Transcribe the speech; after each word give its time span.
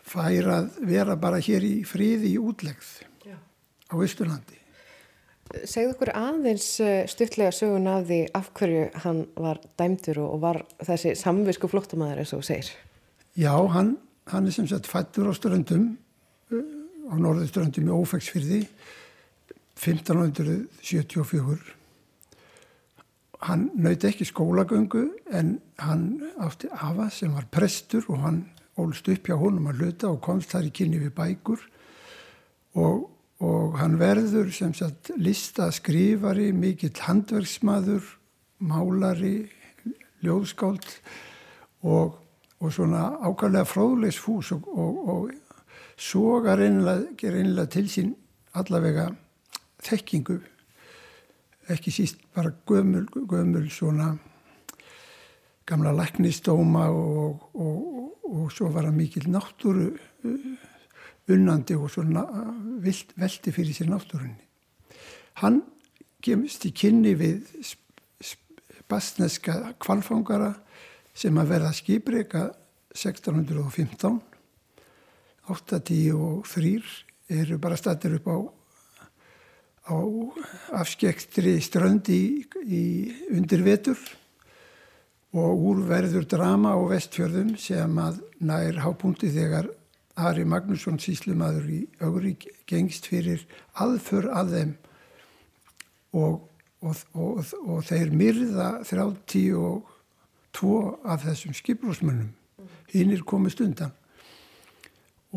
fær 0.07 0.51
að 0.53 0.69
vera 0.87 1.17
bara 1.19 1.41
hér 1.43 1.65
í 1.67 1.81
friði 1.87 2.35
í 2.35 2.39
útlegð 2.39 2.93
Já. 3.27 3.35
á 3.91 3.95
Ísturlandi 3.99 4.57
Segð 5.47 5.93
okkur 5.93 6.09
aðeins 6.11 6.65
eh, 6.83 7.05
stuttlega 7.07 7.53
sögun 7.55 7.87
af 7.87 8.03
því 8.09 8.17
af 8.35 8.49
hverju 8.57 8.81
hann 9.05 9.21
var 9.39 9.61
dæmdur 9.79 10.19
og 10.25 10.41
var 10.43 10.59
þessi 10.83 11.13
samvisku 11.15 11.69
flottamæður 11.71 12.19
eins 12.23 12.33
og 12.35 12.43
segir. 12.43 12.73
Já, 13.39 13.55
hann, 13.71 13.95
hann 14.27 14.49
er 14.49 14.55
sem 14.55 14.67
sagt 14.67 14.89
fættur 14.91 15.31
á 15.31 15.33
ströndum, 15.37 15.85
eh, 16.51 16.67
á 17.07 17.15
norðuströndum 17.15 17.87
í 17.87 17.95
Ófæksfyrði, 17.95 18.61
1574. 19.79 21.76
Hann 23.45 23.69
nöyti 23.77 24.09
ekki 24.09 24.25
skólagöngu 24.25 25.03
en 25.29 25.59
hann 25.77 26.07
átti 26.41 26.69
afa 26.73 27.09
sem 27.13 27.35
var 27.35 27.45
prestur 27.51 28.05
og 28.09 28.23
hann 28.23 28.39
ólst 28.77 29.09
upp 29.09 29.27
hjá 29.29 29.37
honum 29.37 29.69
að 29.69 29.83
luta 29.83 30.09
og 30.09 30.21
komst 30.25 30.53
þar 30.53 30.69
í 30.69 30.73
kynni 30.73 31.01
við 31.01 31.13
bækur. 31.17 31.61
Og 32.77 33.05
og 33.43 33.77
hann 33.77 33.97
verður 33.99 34.49
sem 34.53 34.73
sagt 34.73 35.11
listaskrifari, 35.17 36.49
mikill 36.57 36.95
handverksmaður, 37.05 38.05
málari, 38.57 39.49
ljóðskáld 40.25 40.87
og, 41.85 42.17
og 42.57 42.73
svona 42.73 43.11
ákvæmlega 43.21 43.67
fróðlegs 43.69 44.17
fús 44.21 44.49
og, 44.55 44.65
og, 44.73 44.97
og 45.13 45.67
sogar 45.97 46.63
einlega 46.63 47.67
til 47.69 47.85
sín 47.91 48.15
allavega 48.57 49.11
þekkingu, 49.85 50.39
ekki 51.69 51.91
síst 51.91 52.19
bara 52.35 52.51
gömul, 52.67 53.05
gömul 53.27 53.69
svona 53.69 54.17
gamla 55.67 55.91
læknistóma 55.91 56.87
og 56.89 58.51
svo 58.55 58.69
var 58.71 58.87
hann 58.87 58.97
mikill 58.97 59.27
náttúru 59.27 59.91
unnandi 61.27 61.75
og 61.75 61.89
svona 61.91 62.23
velti 62.79 63.51
fyrir 63.51 63.75
sér 63.75 63.89
náttúrunni. 63.91 64.39
Hann 65.43 65.61
gemist 66.23 66.65
í 66.65 66.71
kynni 66.71 67.13
við 67.19 67.43
bastneska 68.87 69.73
kvalfangara 69.83 70.53
sem 71.17 71.35
að 71.37 71.51
verða 71.51 71.73
skipreka 71.75 72.47
1615 72.95 74.21
8-10 75.47 76.15
og 76.15 76.47
3 76.47 76.71
eru 77.29 77.57
bara 77.59 77.77
statir 77.79 78.17
upp 78.17 78.27
á 78.27 78.37
á 79.87 79.99
afskektri 80.81 81.57
ströndi 81.63 82.17
í, 82.17 82.45
í 82.63 82.83
undir 83.33 83.63
vetur 83.65 83.99
og 85.37 85.65
úrverður 85.71 86.27
drama 86.29 86.75
á 86.75 86.79
vestfjörðum 86.89 87.55
sem 87.61 87.99
að 88.01 88.21
nær 88.39 88.81
hápunkti 88.83 89.31
þegar 89.33 89.69
Ari 90.17 90.47
Magnusson 90.49 90.97
síslumadur 90.99 91.67
í 91.69 91.83
Ögrík 92.01 92.47
gengst 92.69 93.05
fyrir 93.09 93.43
aðför 93.77 94.31
að 94.33 94.53
þeim 94.55 94.71
og, 96.17 96.47
og, 96.81 96.95
og, 97.13 97.43
og 97.67 97.83
þeir 97.85 98.13
myrða 98.17 98.69
32 98.87 100.73
af 101.05 101.21
þessum 101.27 101.53
skiprósmönnum 101.53 102.33
hinnir 102.89 103.21
komist 103.27 103.61
undan. 103.61 103.93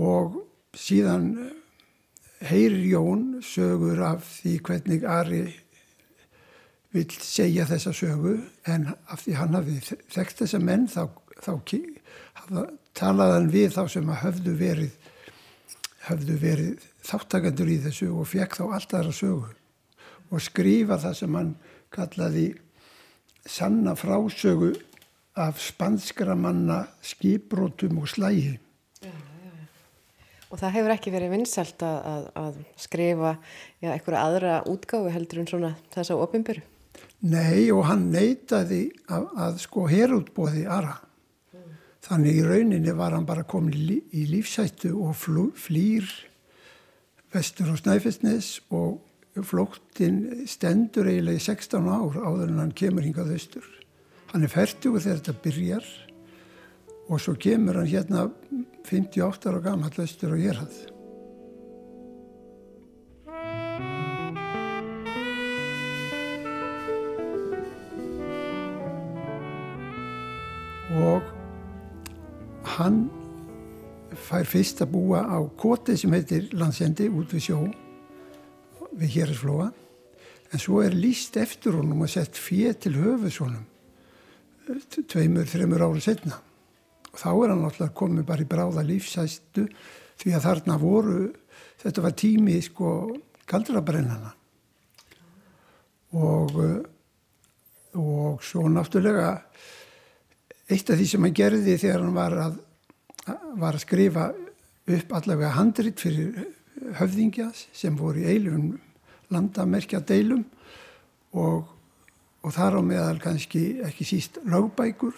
Og 0.00 0.40
síðan 0.78 1.34
heyrir 2.40 2.86
Jón 2.88 3.42
sögur 3.44 4.00
af 4.04 4.24
því 4.40 4.54
hvernig 4.64 5.04
Ari 5.04 5.42
vil 6.90 7.10
segja 7.22 7.66
þessa 7.68 7.92
sögu 7.94 8.36
en 8.66 8.88
af 9.08 9.22
því 9.24 9.36
hann 9.38 9.58
hafi 9.58 9.76
þekkt 10.10 10.42
þessa 10.42 10.60
menn 10.62 10.88
þá, 10.90 11.06
þá 11.38 11.52
talaði 12.96 13.36
hann 13.36 13.52
við 13.52 13.76
þá 13.76 13.82
sem 13.92 14.10
að 14.10 14.22
höfðu 14.24 14.56
verið 14.58 14.96
höfðu 16.08 16.36
verið 16.40 16.88
þáttakandur 17.06 17.70
í 17.70 17.78
þessu 17.84 18.10
og 18.14 18.28
fekk 18.30 18.58
þá 18.58 18.64
alltaf 18.66 18.96
þar 18.96 19.10
að 19.12 19.18
sögu 19.20 19.50
og 20.30 20.44
skrifa 20.44 20.98
það 21.02 21.16
sem 21.20 21.38
hann 21.38 21.54
kallaði 21.92 22.46
sanna 23.46 23.96
frásögu 23.98 24.74
af 25.40 25.60
spanskra 25.62 26.34
manna 26.36 26.84
skiprótum 27.02 28.02
og 28.02 28.08
slægi. 28.08 28.58
Já. 29.00 29.29
Og 30.50 30.58
það 30.58 30.74
hefur 30.76 30.94
ekki 30.96 31.12
verið 31.14 31.34
vinsalt 31.36 31.82
að, 31.86 31.98
að, 32.10 32.24
að 32.40 32.56
skrifa 32.82 33.36
eitthvað 33.80 34.18
aðra 34.18 34.56
útgáfi 34.70 35.12
heldur 35.14 35.42
en 35.42 35.50
svona 35.50 35.70
þess 35.94 36.10
að 36.10 36.24
ofinböru? 36.24 36.64
Nei 37.30 37.70
og 37.70 37.84
hann 37.86 38.08
neytaði 38.10 38.88
að, 39.12 39.28
að 39.44 39.60
sko 39.62 39.86
herútbóði 39.90 40.64
aðra. 40.66 40.96
Þannig 42.00 42.40
í 42.40 42.44
rauninni 42.48 42.96
var 42.96 43.14
hann 43.14 43.28
bara 43.28 43.44
komin 43.46 43.76
í 43.76 44.24
lífsættu 44.26 44.94
og 44.96 45.14
flýr 45.20 46.08
vestur 47.30 47.70
á 47.70 47.76
Snæfellsnes 47.78 48.56
og 48.74 48.98
flóttinn 49.46 50.46
stendur 50.50 51.10
eiginlega 51.10 51.38
í 51.38 51.44
16 51.44 51.86
ár 51.86 52.16
áður 52.18 52.48
en 52.48 52.62
hann 52.64 52.72
kemur 52.74 53.06
hingað 53.06 53.36
austur. 53.36 53.66
Hann 54.32 54.46
er 54.46 54.50
færtugu 54.50 55.02
þegar 55.02 55.20
þetta 55.20 55.42
byrjar 55.44 55.90
og 57.10 57.18
svo 57.18 57.34
kemur 57.34 57.80
hann 57.80 57.90
hérna 57.90 58.28
58 58.86 59.50
ára 59.50 59.60
gammal 59.64 59.94
austur 59.98 60.36
og 60.36 60.42
ég 60.42 60.54
hafði. 60.54 60.86
Og 71.00 71.26
hann 72.76 73.00
fær 74.14 74.46
fyrst 74.46 74.82
að 74.84 74.92
búa 74.94 75.24
á 75.26 75.38
koti 75.58 75.96
sem 75.98 76.14
heitir 76.14 76.50
landsendi 76.54 77.08
út 77.10 77.34
við 77.34 77.46
sjó 77.48 77.58
við 78.90 79.16
Hérisflóa 79.16 79.70
en 80.50 80.62
svo 80.62 80.82
er 80.82 80.94
líst 80.94 81.38
eftir 81.38 81.74
honum 81.78 82.04
og 82.06 82.10
sett 82.10 82.38
fér 82.38 82.74
til 82.78 82.94
höfusónum 82.98 83.66
tveimur, 85.10 85.46
þreimur 85.50 85.82
ára 85.82 86.02
setna 86.02 86.38
þá 87.16 87.30
er 87.32 87.52
hann 87.52 87.66
alltaf 87.66 87.94
komið 87.96 88.28
bara 88.28 88.44
í 88.44 88.50
bráða 88.50 88.84
lífsæstu 88.86 89.66
því 90.20 90.36
að 90.36 90.46
þarna 90.46 90.78
voru 90.80 91.18
þetta 91.80 92.04
var 92.04 92.16
tími 92.18 92.60
sko 92.62 92.94
kaldrabrennana. 93.50 94.34
Og 96.14 96.56
og 97.98 98.42
svo 98.44 98.68
náttúrulega 98.70 99.40
eitt 100.70 100.90
af 100.90 100.98
því 100.98 101.06
sem 101.10 101.24
hann 101.26 101.34
gerði 101.34 101.76
þegar 101.80 102.04
hann 102.04 102.14
var 102.14 102.36
að, 102.38 102.60
var 103.58 103.74
að 103.74 103.82
skrifa 103.82 104.28
upp 104.90 105.12
allavega 105.18 105.56
handrit 105.56 105.98
fyrir 106.02 106.46
höfðingja 107.00 107.50
sem 107.54 107.96
voru 107.98 108.22
í 108.22 108.28
eilum 108.30 108.72
landamerkja 109.30 110.00
deilum 110.06 110.44
og, 111.34 111.66
og 112.42 112.54
þar 112.54 112.78
á 112.78 112.82
meðal 112.82 113.18
kannski 113.22 113.64
ekki 113.86 114.06
síst 114.06 114.40
lögbækur 114.46 115.14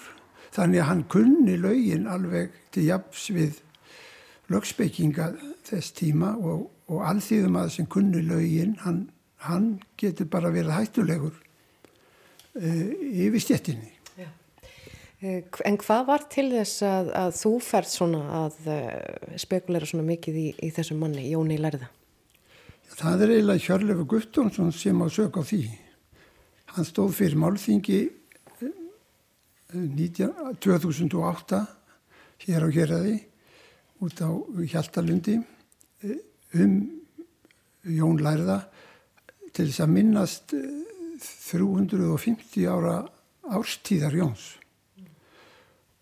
þannig 0.52 0.82
að 0.82 0.88
hann 0.90 1.04
kunni 1.12 1.56
lögin 1.60 2.08
alveg 2.10 2.52
til 2.74 2.86
japs 2.88 3.28
við 3.32 3.62
lögspekinga 4.52 5.32
þess 5.68 5.94
tíma 5.96 6.34
og, 6.36 6.68
og 6.92 7.06
alþýðum 7.08 7.56
að 7.62 7.72
sem 7.78 7.88
kunni 7.88 8.24
lögin 8.26 8.76
hann, 8.84 9.06
hann 9.48 9.80
getur 10.00 10.28
bara 10.32 10.52
verið 10.52 10.76
hættulegur 10.76 11.32
uh, 11.32 12.86
yfir 13.12 13.40
stjettinni 13.40 13.92
Eh, 15.22 15.44
en 15.68 15.76
hvað 15.78 16.06
var 16.08 16.24
til 16.34 16.48
þess 16.50 16.82
að, 16.82 17.12
að 17.14 17.34
þú 17.38 17.50
færð 17.62 17.90
svona 17.92 18.20
að 18.40 18.54
uh, 18.66 19.34
spekulera 19.38 19.86
svona 19.86 20.06
mikið 20.08 20.38
í, 20.40 20.46
í 20.66 20.70
þessum 20.74 20.98
manni, 20.98 21.28
Jóni 21.30 21.60
Lærða? 21.62 21.86
Það 22.90 23.22
er 23.22 23.34
eiginlega 23.36 23.62
Hjörlefu 23.62 24.06
Guttónsson 24.10 24.72
sem 24.74 24.98
á 24.98 25.06
sök 25.14 25.38
á 25.38 25.42
því. 25.46 25.60
Hann 26.74 26.88
stóð 26.88 27.14
fyrir 27.20 27.38
málþingi 27.38 28.00
2008 29.72 31.56
eh, 31.56 31.66
hér 32.46 32.66
á 32.66 32.68
Hjörði 32.68 33.16
út 34.02 34.20
á 34.20 34.28
Hjaltalundi 34.68 35.38
um 36.58 36.72
Jón 37.82 38.20
Lærða 38.22 38.58
til 39.52 39.68
þess 39.68 39.82
að 39.84 39.94
minnast 39.94 40.54
350 41.22 42.66
ára 42.68 42.96
árstíðar 43.52 44.16
Jóns. 44.16 44.44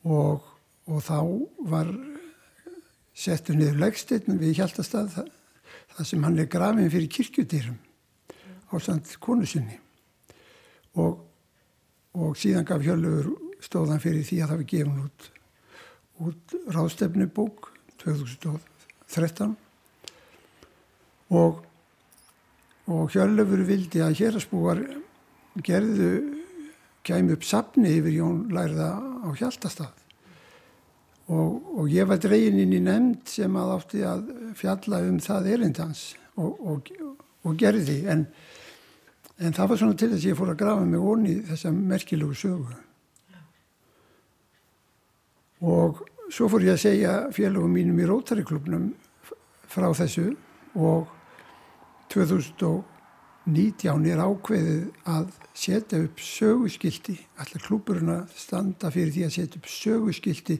Og, 0.04 0.40
og 0.88 1.02
þá 1.04 1.18
var 1.70 1.90
settur 3.16 3.58
niður 3.58 3.82
legsteinn 3.84 4.40
við 4.40 4.60
Hjaltastað 4.60 5.12
það, 5.14 5.30
það 5.94 6.10
sem 6.10 6.26
hann 6.26 6.40
er 6.40 6.50
grafin 6.50 6.92
fyrir 6.92 7.12
kirkjutýrum 7.12 7.78
á 8.70 8.74
samt 8.80 9.12
konu 9.20 9.46
sinni. 9.48 9.76
Og, 10.98 11.20
og 12.16 12.36
síðan 12.38 12.66
gaf 12.68 12.82
Hjörlefur 12.84 13.49
stóðan 13.64 14.02
fyrir 14.02 14.24
því 14.26 14.42
að 14.42 14.52
það 14.52 14.60
var 14.60 14.68
gefin 14.74 15.02
út, 15.04 15.30
út 16.26 16.54
ráðstefnubók 16.76 17.70
2013 18.02 19.56
og, 21.36 21.62
og 22.90 23.14
Hjörlefur 23.14 23.64
vildi 23.68 24.02
að 24.04 24.18
hérasbúar 24.20 24.82
gerðu 25.64 26.12
kæmi 27.06 27.34
upp 27.36 27.46
sapni 27.46 27.96
yfir 27.98 28.18
Jón 28.18 28.44
Lærða 28.54 28.92
á 28.98 29.28
Hjaltastað. 29.38 29.96
Og, 31.30 31.60
og 31.78 31.90
ég 31.92 32.08
var 32.10 32.18
dregin 32.18 32.58
inn 32.58 32.74
í 32.74 32.80
nefnd 32.82 33.30
sem 33.30 33.56
að 33.56 33.74
átti 33.76 34.00
að 34.06 34.24
fjalla 34.58 34.98
um 35.06 35.20
það 35.22 35.50
erindans 35.54 36.04
og, 36.34 36.58
og, 36.58 37.52
gerði. 37.58 38.00
En, 38.10 38.24
en 39.38 39.54
það 39.54 39.70
var 39.70 39.80
svona 39.82 39.98
til 39.98 40.10
þess 40.10 40.24
að 40.24 40.30
ég 40.32 40.40
fór 40.40 40.52
að 40.52 40.62
grafa 40.64 40.88
mig 40.88 41.10
onni 41.12 41.36
þessa 41.46 41.72
merkilegu 41.76 42.34
sögu. 42.34 42.80
Og 45.60 46.02
svo 46.32 46.48
fór 46.50 46.64
ég 46.64 46.76
að 46.76 46.84
segja 46.84 47.14
félagum 47.34 47.72
mínum 47.74 47.98
í 48.00 48.06
Rótariklubnum 48.08 48.90
frá 49.70 49.88
þessu 49.96 50.32
og 50.78 51.10
2019 52.10 54.06
er 54.10 54.22
ákveðið 54.24 54.84
að 55.10 55.26
setja 55.54 56.00
upp 56.04 56.20
söguskildi, 56.22 57.16
allir 57.42 57.62
klúburinn 57.64 58.12
að 58.14 58.32
standa 58.38 58.90
fyrir 58.94 59.12
því 59.14 59.26
að 59.26 59.36
setja 59.36 59.60
upp 59.60 59.68
söguskildi 59.70 60.56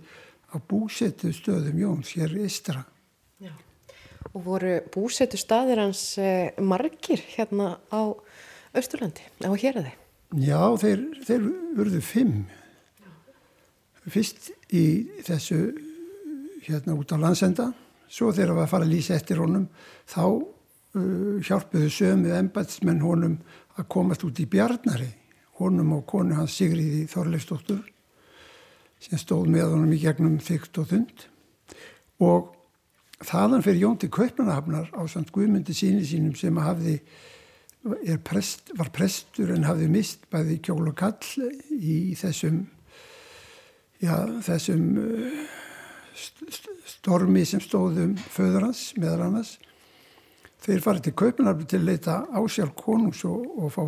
á 0.51 0.57
búsettu 0.59 1.33
stöðum 1.35 1.79
Jóns 1.81 2.15
hér 2.17 2.35
í 2.37 2.45
Istra. 2.47 2.85
Já. 3.41 3.53
Og 4.35 4.45
voru 4.45 4.77
búsettu 4.93 5.39
staðir 5.41 5.81
hans 5.83 6.03
eh, 6.21 6.53
margir 6.61 7.23
hérna 7.37 7.79
á 7.91 8.15
Östurlandi, 8.77 9.25
á 9.43 9.51
hérði? 9.59 9.93
Já, 10.39 10.61
þeir, 10.79 11.01
þeir 11.27 11.47
vörðu 11.75 12.03
fimm. 12.07 12.45
Fyrst 14.11 14.51
í 14.75 14.85
þessu 15.27 15.61
hérna 16.67 16.97
út 16.99 17.15
á 17.15 17.17
landsenda, 17.21 17.71
svo 18.11 18.33
þegar 18.35 18.53
það 18.53 18.59
var 18.59 18.67
að 18.67 18.73
fara 18.75 18.89
að 18.89 18.93
lýsa 18.95 19.17
eftir 19.17 19.41
honum, 19.41 19.69
þá 20.11 20.25
uh, 20.27 21.39
hjálpuðu 21.47 21.91
sömuð 21.95 22.37
ennbætsmenn 22.41 23.03
honum 23.05 23.39
að 23.79 23.89
komast 23.93 24.27
út 24.27 24.43
í 24.43 24.49
Bjarnari 24.51 25.11
honum 25.61 25.97
og 25.99 26.07
konu 26.09 26.37
hans 26.39 26.57
Sigriði 26.57 27.05
Þorleifsdóttur 27.11 27.83
sem 29.01 29.21
stóð 29.21 29.49
með 29.53 29.75
honum 29.75 29.93
í 29.97 30.01
gegnum 30.01 30.39
þygt 30.45 30.81
og 30.81 30.89
þund. 30.91 31.27
Og 32.21 32.51
þaðan 33.25 33.65
fyrir 33.65 33.85
Jón 33.85 34.01
til 34.01 34.11
Kaupanahafnar 34.13 34.91
á 34.93 35.03
samt 35.09 35.33
Guðmundi 35.33 35.77
síni 35.77 36.05
sínum 36.09 36.35
sem 36.37 36.57
hafði, 36.61 36.99
prest, 38.25 38.75
var 38.77 38.93
prestur 38.93 39.55
en 39.55 39.65
hafði 39.69 39.89
mist 39.93 40.29
bæði 40.33 40.59
kjól 40.67 40.91
og 40.93 40.99
kall 41.01 41.49
í 41.73 42.17
þessum 42.21 42.67
já, 44.01 44.15
þessum 44.45 44.87
uh, 45.01 45.43
stormi 46.89 47.45
sem 47.49 47.63
stóðum 47.65 48.17
föður 48.31 48.69
hans 48.69 48.91
meðal 48.99 49.29
annars. 49.29 49.55
Þeir 50.61 50.83
farið 50.85 51.07
til 51.07 51.15
Kaupanarbi 51.23 51.69
til 51.69 51.81
að 51.81 51.89
leita 51.89 52.17
ásjálf 52.37 52.75
konungs 52.77 53.23
og, 53.29 53.47
og 53.57 53.73
fá 53.73 53.85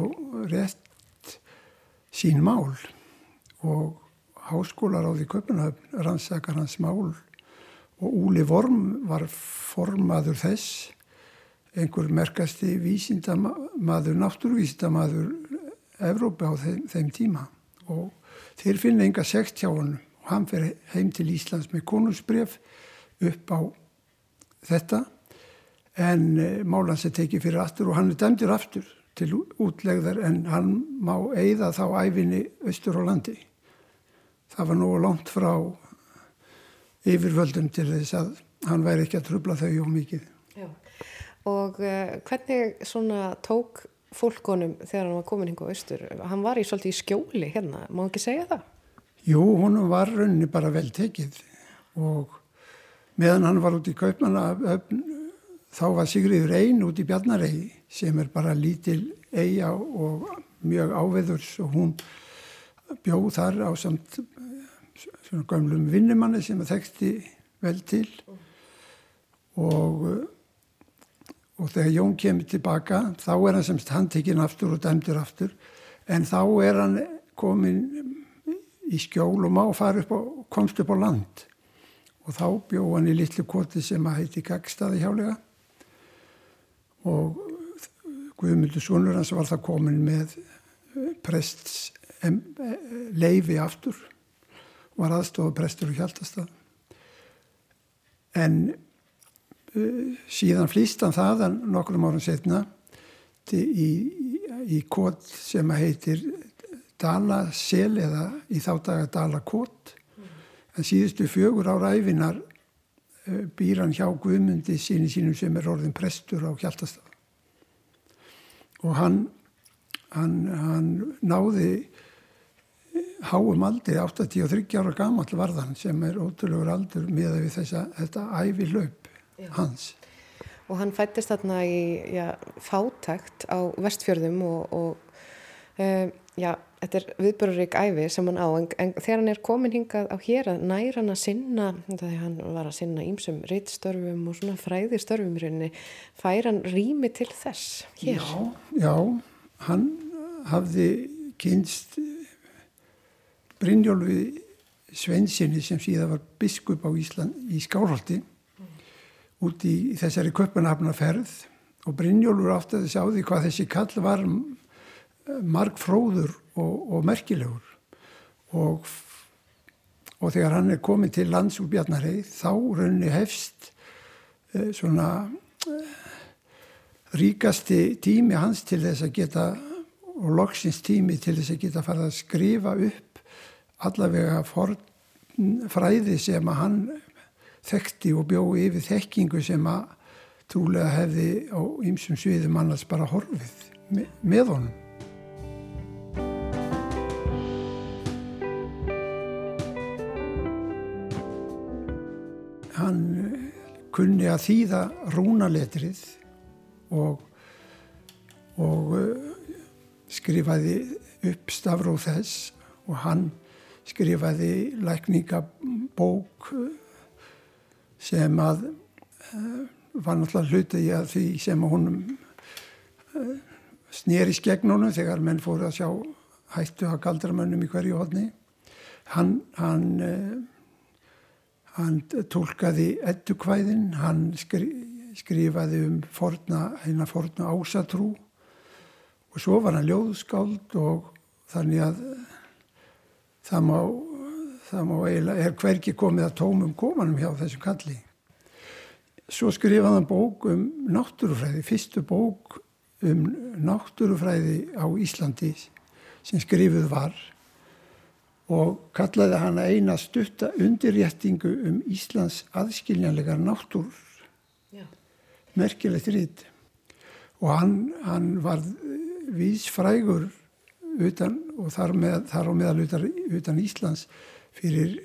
rétt 0.49 1.37
sín 2.13 2.41
mál. 2.45 2.73
Og 3.63 3.99
háskólar 4.49 5.05
á 5.05 5.13
því 5.13 5.29
Kaupanarbi 5.35 6.01
rannsakar 6.07 6.57
hans 6.57 6.79
mál 6.81 7.13
og 8.03 8.09
Úli 8.11 8.43
Vorm 8.43 9.05
var 9.07 9.29
formaður 9.31 10.39
þess 10.41 10.91
einhver 11.79 12.11
merkasti 12.13 12.75
vísindamaður, 12.83 14.17
náttúruvísindamaður 14.19 15.31
Evrópa 16.03 16.51
á 16.51 16.55
þeim, 16.59 16.81
þeim 16.91 17.13
tíma. 17.15 17.45
Og 17.87 18.11
þeir 18.63 18.81
finna 18.81 19.07
enga 19.07 19.25
sekt 19.27 19.63
hjá 19.63 19.71
hann 19.71 19.97
og 20.23 20.31
hann 20.31 20.47
fer 20.51 20.69
heim 20.95 21.11
til 21.15 21.31
Íslands 21.35 21.71
með 21.73 21.87
konungsbref 21.91 22.59
upp 23.23 23.55
á 23.55 23.61
þetta 24.67 25.05
en 26.03 26.27
eh, 26.41 26.61
málans 26.65 27.05
er 27.07 27.15
tekið 27.17 27.47
fyrir 27.47 27.63
aftur 27.63 27.91
og 27.91 27.99
hann 27.99 28.13
er 28.13 28.21
dæmdur 28.21 28.55
aftur 28.55 28.87
til 29.19 29.35
útlegðar 29.61 30.23
en 30.25 30.45
hann 30.49 30.71
má 31.05 31.15
eigða 31.37 31.73
þá 31.77 31.85
æfinni 32.07 32.47
austur 32.65 32.97
á 32.97 33.03
landi. 33.05 33.35
Það 34.53 34.69
var 34.71 34.79
nú 34.81 34.89
langt 35.01 35.33
frá 35.33 35.53
yfirvöldum 37.09 37.69
til 37.75 37.89
þess 37.91 38.15
að 38.17 38.31
hann 38.71 38.87
væri 38.87 39.05
ekki 39.05 39.19
að 39.21 39.29
trubla 39.29 39.57
þau 39.59 39.73
og 39.85 39.91
mikið. 39.93 40.25
Já. 40.57 40.69
Og 41.51 41.81
uh, 41.83 42.15
hvernig 42.29 42.87
svona 42.87 43.35
tók 43.45 43.85
fólkonum 44.17 44.77
þegar 44.83 45.07
hann 45.07 45.17
var 45.19 45.27
komin 45.29 45.51
hinga 45.51 45.67
á 45.67 45.73
austur? 45.73 46.05
Hann 46.31 46.45
var 46.45 46.61
í 46.61 46.67
svolítið 46.67 46.93
í 46.93 46.99
skjóli 46.99 47.51
hérna, 47.55 47.87
má 47.91 48.05
ekki 48.07 48.23
segja 48.23 48.47
það? 48.51 48.69
Jú, 49.29 49.43
hún 49.63 49.79
var 49.91 50.11
rauninni 50.11 50.49
bara 50.51 50.73
vel 50.75 50.89
tekið 50.95 51.39
og 52.03 52.39
meðan 53.21 53.47
hann 53.47 53.61
var 53.63 53.77
út 53.77 53.91
í 53.91 53.95
kaupmanna 53.97 54.79
þá 55.73 55.85
var 55.97 56.09
Sigriður 56.11 56.57
einn 56.59 56.83
út 56.87 56.99
í 57.01 57.07
Bjarnaregi 57.09 57.69
sem 57.93 58.19
er 58.21 58.31
bara 58.33 58.57
lítil 58.57 59.13
eiga 59.33 59.73
og 59.73 60.27
mjög 60.67 60.93
áveðurs 60.97 61.53
og 61.65 61.77
hún 61.77 61.95
bjóð 63.05 63.29
þar 63.39 63.61
á 63.69 63.71
samt 63.79 64.19
svona 65.27 65.47
gamlum 65.49 65.89
vinnumanni 65.93 66.43
sem 66.45 66.61
það 66.61 66.75
þekkti 66.75 67.13
vel 67.63 67.79
til 67.89 68.07
og 69.63 70.05
og 71.61 71.71
þegar 71.73 71.93
Jón 71.93 72.17
kemur 72.19 72.49
tilbaka 72.49 73.03
þá 73.21 73.33
er 73.35 73.57
hann 73.59 73.67
semst 73.67 73.93
handtekinn 73.93 74.43
aftur 74.43 74.75
og 74.77 74.83
dæmdur 74.83 75.21
aftur. 75.21 75.53
En 76.09 76.25
þá 76.27 76.41
er 76.65 76.81
hann 76.81 76.99
komin 77.39 77.81
í 78.93 79.01
skjól 79.01 79.47
og 79.47 79.53
má 79.53 79.65
fara 79.77 80.03
upp 80.03 80.13
og 80.17 80.47
komst 80.53 80.81
upp 80.83 80.93
á 80.93 80.97
land. 80.99 81.45
Og 82.27 82.37
þá 82.37 82.47
bjóð 82.71 82.95
hann 82.97 83.11
í 83.11 83.17
litlu 83.17 83.45
koti 83.49 83.83
sem 83.85 84.07
að 84.07 84.23
heiti 84.23 84.45
Gagstaði 84.47 85.03
hjálega 85.03 85.37
og 87.11 87.39
Guðmundur 88.39 88.83
Sónur 88.83 89.19
hans 89.19 89.33
var 89.35 89.47
það 89.47 89.65
komin 89.67 90.01
með 90.07 90.37
eh, 90.39 91.13
prests 91.23 91.93
eh, 92.23 92.35
leifi 93.19 93.59
aftur. 93.59 93.97
Var 94.99 95.15
aðstofa 95.15 95.55
prestur 95.57 95.91
og 95.91 95.99
hjáltastað 95.99 96.51
en 98.35 98.75
síðan 99.73 100.69
flýst 100.69 101.01
hann 101.05 101.17
það 101.17 101.47
nokkrum 101.65 102.05
árum 102.05 102.21
setna 102.21 102.65
í, 103.53 103.91
í 104.69 104.83
kót 104.89 105.23
sem 105.25 105.71
heitir 105.75 106.23
Dalasel 107.03 107.97
eða 107.99 108.27
í 108.53 108.61
þá 108.63 108.73
daga 108.85 109.09
Dalakót 109.17 109.95
en 110.77 110.87
síðustu 110.87 111.27
fjögur 111.29 111.71
ára 111.73 111.97
æfinar 111.97 112.39
Eh, 113.23 113.45
býr 113.55 113.85
hann 113.85 113.93
hjá 113.95 114.09
Guðmundi 114.19 114.75
síni 114.83 115.07
sínum 115.07 115.35
sem 115.39 115.55
er 115.55 115.69
orðin 115.71 115.95
prestur 115.95 116.43
á 116.43 116.51
Hjaltastad 116.59 117.07
og 118.83 118.97
hann, 118.99 119.19
hann, 120.11 120.33
hann 120.51 120.89
náði 121.23 121.69
eh, 121.79 123.13
háum 123.31 123.63
aldri 123.63 123.95
83 123.95 124.75
ára 124.81 124.95
gammal 124.99 125.39
varðan 125.39 125.79
sem 125.79 126.03
er 126.03 126.19
ótrúlegur 126.19 126.73
aldur 126.75 127.07
með 127.07 127.37
við 127.45 127.55
þessa, 127.61 127.85
þetta 128.01 128.25
ævi 128.43 128.67
laup 129.39 129.55
hans 129.59 129.93
og 130.71 130.79
hann 130.81 130.93
fættist 130.95 131.33
þarna 131.33 131.63
í 131.69 131.81
já, 132.15 132.27
fátækt 132.63 133.47
á 133.53 133.73
vestfjörðum 133.83 134.43
og, 134.47 134.73
og 134.73 135.81
um, 135.83 136.13
já 136.41 136.55
þetta 136.83 136.99
er 136.99 137.07
viðbörurrík 137.23 137.75
æfi 137.79 138.07
sem 138.11 138.29
hann 138.31 138.41
á 138.41 138.49
en, 138.57 138.67
en 138.81 138.93
þegar 138.97 139.21
hann 139.21 139.33
er 139.33 139.41
komin 139.45 139.75
hingað 139.75 140.09
á 140.11 140.17
hér 140.23 140.49
að 140.51 140.65
næra 140.67 140.99
hann 140.99 141.13
að 141.13 141.21
sinna 141.23 141.67
þegar 141.91 142.23
hann 142.25 142.39
var 142.57 142.71
að 142.71 142.79
sinna 142.81 143.05
ímsum 143.07 143.43
rittstörfum 143.51 144.25
og 144.31 144.39
svona 144.39 144.59
fræðistörfum 144.59 145.37
rauninni 145.39 145.71
fær 146.19 146.49
hann 146.49 146.63
rými 146.67 147.13
til 147.15 147.29
þess 147.31 147.85
hér? 148.01 148.19
Já, 148.19 148.41
já 148.83 148.95
hann 149.69 149.87
hafði 150.51 150.89
kynst 151.43 152.01
Brynjólfi 153.63 154.23
Svensinni 154.93 155.63
sem 155.65 155.79
síðan 155.81 156.17
var 156.17 156.27
biskup 156.41 156.83
á 156.83 156.91
Ísland 156.91 157.53
í 157.53 157.63
Skálholti 157.63 158.19
mm. 158.19 158.32
Út 159.43 159.65
í 159.67 159.77
þessari 159.99 160.33
köpunafnaferð 160.35 161.33
og 161.89 161.97
Brynjólfur 161.99 162.55
átti 162.55 162.79
að 162.79 162.91
sjá 162.93 163.03
því 163.09 163.25
hvað 163.27 163.47
þessi 163.49 163.67
kall 163.71 164.03
var 164.05 164.23
marg 165.43 165.79
fróður 165.81 166.31
og, 166.59 166.75
og 166.95 167.07
merkilegur. 167.07 167.65
Og, 168.53 168.87
og 170.21 170.33
þegar 170.35 170.59
hann 170.59 170.71
er 170.75 170.83
komið 170.85 171.15
til 171.19 171.29
lands 171.33 171.59
úr 171.63 171.71
Bjarnarheið 171.73 172.29
þá 172.29 172.51
raunni 172.53 173.11
hefst 173.13 173.71
eh, 174.53 174.71
svona 174.77 175.09
eh, 175.67 175.93
ríkasti 177.19 177.97
tími 178.03 178.37
hans 178.39 178.63
til 178.69 178.83
þess 178.85 179.07
að 179.09 179.15
geta 179.19 179.47
og 180.13 180.35
loksins 180.37 180.83
tími 180.85 181.17
til 181.21 181.39
þess 181.39 181.55
að 181.55 181.63
geta 181.65 181.85
farið 181.87 182.09
að 182.09 182.19
skrifa 182.19 182.75
upp 182.89 183.23
allavega 183.83 184.43
fræði 185.73 186.19
sem 186.21 186.51
að 186.53 186.61
hann 186.61 186.79
þekkti 187.67 188.15
og 188.19 188.29
bjóði 188.31 188.69
yfir 188.69 188.87
þekkingu 188.91 189.43
sem 189.45 189.67
að 189.71 189.91
trúlega 190.51 190.91
hefði 190.99 191.29
á 191.55 191.63
ymsum 191.89 192.19
sviðum 192.19 192.59
annars 192.61 192.85
bara 192.89 193.09
horfið 193.09 193.69
með, 193.93 194.49
honum. 194.49 194.73
kunni 203.93 204.25
að 204.31 204.41
þýða 204.47 204.81
rúnaletrið 205.13 206.01
og, 206.97 207.21
og 208.57 208.95
uh, 208.97 209.27
skrifaði 210.09 210.77
upp 211.29 211.53
stafróð 211.53 211.99
þess 212.07 212.33
og 212.89 212.97
hann 213.05 213.27
skrifaði 213.89 214.73
lækningabók 214.81 216.49
uh, 216.57 216.71
sem 218.03 218.39
að 218.43 218.67
uh, 218.67 219.63
var 220.03 220.19
náttúrulega 220.19 220.51
hluti 220.51 220.83
í 220.87 220.91
að 220.97 221.11
því 221.13 221.25
sem 221.43 221.65
honum 221.69 221.99
sneri 223.93 224.33
skegnunum 224.35 224.93
þegar 224.95 225.21
menn 225.25 225.43
fóru 225.43 225.69
að 225.69 225.77
sjá 225.77 225.89
hættu 226.57 226.89
að 226.89 227.03
galdramönnum 227.05 227.65
í 227.65 227.69
hverju 227.73 227.99
hodni. 228.01 228.27
Hann, 229.13 229.35
hann, 229.59 229.87
uh, 230.01 231.13
hann 231.77 232.01
tólkaði 232.33 232.95
ettukvæðin, 233.13 233.91
hann 234.01 234.31
skri, 234.41 234.71
skrifaði 235.19 235.83
um 235.87 235.99
forna, 236.13 236.71
hérna 236.85 237.09
forna 237.09 237.53
ásatrú 237.53 238.13
og 239.33 239.41
svo 239.41 239.61
var 239.65 239.79
hann 239.79 239.89
ljóðskáld 239.89 240.77
og 240.81 241.13
þannig 241.53 241.85
að 241.87 242.01
það 243.49 243.67
má, 243.69 243.79
það 244.73 244.89
má 244.89 244.97
eiginlega, 245.07 245.45
er 245.45 245.55
hverki 245.61 245.95
komið 245.99 246.27
að 246.29 246.37
tómum 246.41 246.73
komanum 246.79 247.21
hjá 247.21 247.31
þessum 247.37 247.63
kalli. 247.63 247.99
Svo 249.33 249.53
skrifaði 249.55 249.99
hann 249.99 250.09
bók 250.09 250.47
um 250.51 250.65
náttúrufræði, 250.93 251.63
fyrstu 251.67 252.03
bók 252.07 252.59
um 253.05 253.27
náttúrufræði 253.65 254.57
á 254.77 254.87
Íslandi 255.01 255.53
sem 256.23 256.41
skrifuð 256.43 256.89
var 256.91 257.15
og 258.53 258.93
kallaði 258.97 259.39
hann 259.41 259.61
eina 259.63 259.97
stutta 260.01 260.51
undirréttingu 260.61 261.53
um 261.69 261.81
Íslands 261.89 262.43
aðskiljanlegar 262.53 263.41
náttúr. 263.41 263.89
Já. 264.75 264.85
Merkilegt 265.57 266.11
rít. 266.13 266.45
Og 267.41 267.49
hann, 267.55 267.77
hann 268.05 268.35
var 268.45 268.61
vísfrægur 269.33 270.29
utan, 271.01 271.39
og 271.57 271.73
þar, 271.73 271.97
með, 271.97 272.19
þar 272.29 272.51
á 272.51 272.53
meðal 272.53 272.85
utan, 272.85 273.09
utan 273.33 273.63
Íslands 273.63 274.07
fyrir 274.57 275.01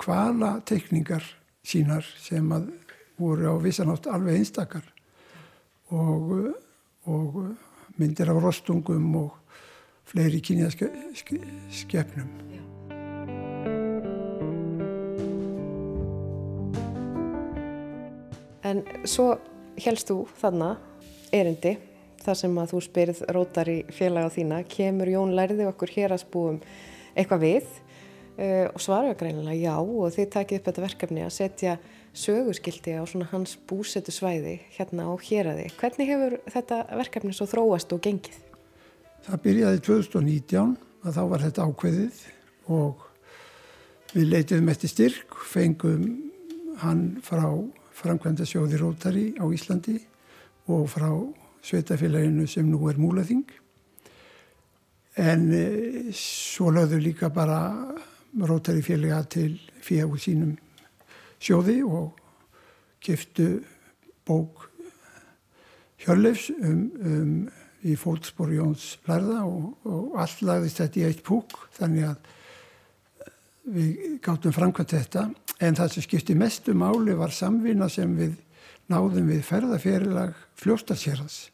kvala 0.00 0.60
tekningar 0.66 1.24
sínar 1.66 2.04
sem 2.20 2.46
að 2.52 2.70
voru 3.20 3.52
á 3.52 3.54
vissanátt 3.60 4.08
alveg 4.08 4.40
einstakar 4.40 4.86
og, 5.92 6.54
og 7.04 7.56
myndir 8.00 8.30
af 8.32 8.42
rostungum 8.42 9.16
og 9.20 9.30
fleiri 10.08 10.40
kynjaskefnum. 10.42 12.30
En 18.70 18.82
svo 19.08 19.34
helst 19.80 20.10
þú 20.10 20.24
þarna 20.38 20.74
erindi 21.34 21.76
þar 22.20 22.36
sem 22.38 22.58
að 22.60 22.72
þú 22.74 22.80
spyrð 22.84 23.20
rótar 23.34 23.68
í 23.72 23.78
félaga 23.94 24.30
þína, 24.34 24.64
kemur 24.68 25.08
Jón 25.08 25.32
lærði 25.36 25.64
okkur 25.70 25.90
hér 25.94 26.14
að 26.14 26.24
spúum 26.24 26.58
eitthvað 27.16 27.46
við 27.46 27.70
og 28.40 28.80
svaraðu 28.80 29.16
greinilega 29.20 29.58
já 29.58 29.74
og 29.78 30.14
þið 30.14 30.28
takið 30.34 30.60
upp 30.60 30.68
þetta 30.70 30.84
verkefni 30.86 31.24
að 31.24 31.34
setja 31.36 31.74
sögurskildi 32.16 32.96
á 32.98 33.04
svona 33.06 33.28
hans 33.30 33.56
búsetu 33.68 34.12
svæði 34.14 34.56
hérna 34.76 35.06
á 35.06 35.14
hér 35.22 35.52
að 35.52 35.60
þið. 35.62 35.74
Hvernig 35.82 36.10
hefur 36.10 36.38
þetta 36.54 36.78
verkefni 37.02 37.34
svo 37.36 37.46
þróast 37.50 37.92
og 37.94 38.02
gengið? 38.06 38.38
Það 39.26 39.42
byrjaði 39.44 39.82
2019 39.86 40.76
að 41.04 41.16
þá 41.16 41.22
var 41.30 41.44
þetta 41.44 41.66
ákveðið 41.68 42.22
og 42.76 43.06
við 44.14 44.32
leitiðum 44.32 44.72
eftir 44.72 44.90
styrk, 44.90 45.36
fengum 45.46 46.06
hann 46.80 47.04
frá 47.22 47.44
framkvæmda 48.00 48.46
sjóði 48.48 48.80
Rótari 48.80 49.26
á 49.36 49.44
Íslandi 49.52 49.98
og 50.70 50.86
frá 50.90 51.10
sveitafélaginu 51.66 52.46
sem 52.48 52.64
nú 52.66 52.88
er 52.88 52.98
múlaþing 53.00 53.44
en 55.20 55.42
e, 55.52 55.64
svo 56.16 56.70
lögðu 56.72 57.00
líka 57.02 57.28
bara 57.34 57.60
Rótari 58.38 58.82
félaga 58.82 59.24
til 59.26 59.54
fjög 59.82 60.18
sínum 60.22 60.56
sjóði 61.40 61.80
og 61.82 62.18
kiftu 63.02 63.62
bók 64.28 64.68
Hjörleifs 66.00 66.50
um, 66.54 66.84
um 67.04 67.32
í 67.84 67.96
fótspor 67.96 68.52
Jóns 68.52 68.98
Lærða 69.08 69.42
og, 69.48 69.72
og 69.88 70.18
allt 70.20 70.42
lagðist 70.44 70.82
þetta 70.82 71.00
í 71.00 71.06
eitt 71.08 71.22
púk 71.24 71.56
þannig 71.76 72.10
að 72.10 72.30
við 73.70 74.18
gáttum 74.24 74.54
framkvæmt 74.54 74.94
þetta 74.96 75.26
en 75.60 75.76
það 75.76 75.94
sem 75.94 76.06
skipti 76.06 76.36
mestu 76.36 76.74
máli 76.76 77.16
var 77.16 77.32
samvinna 77.34 77.88
sem 77.92 78.12
við 78.16 78.36
náðum 78.90 79.28
við 79.30 79.42
ferðaférilag 79.46 80.36
fljóstarsérðas. 80.58 81.48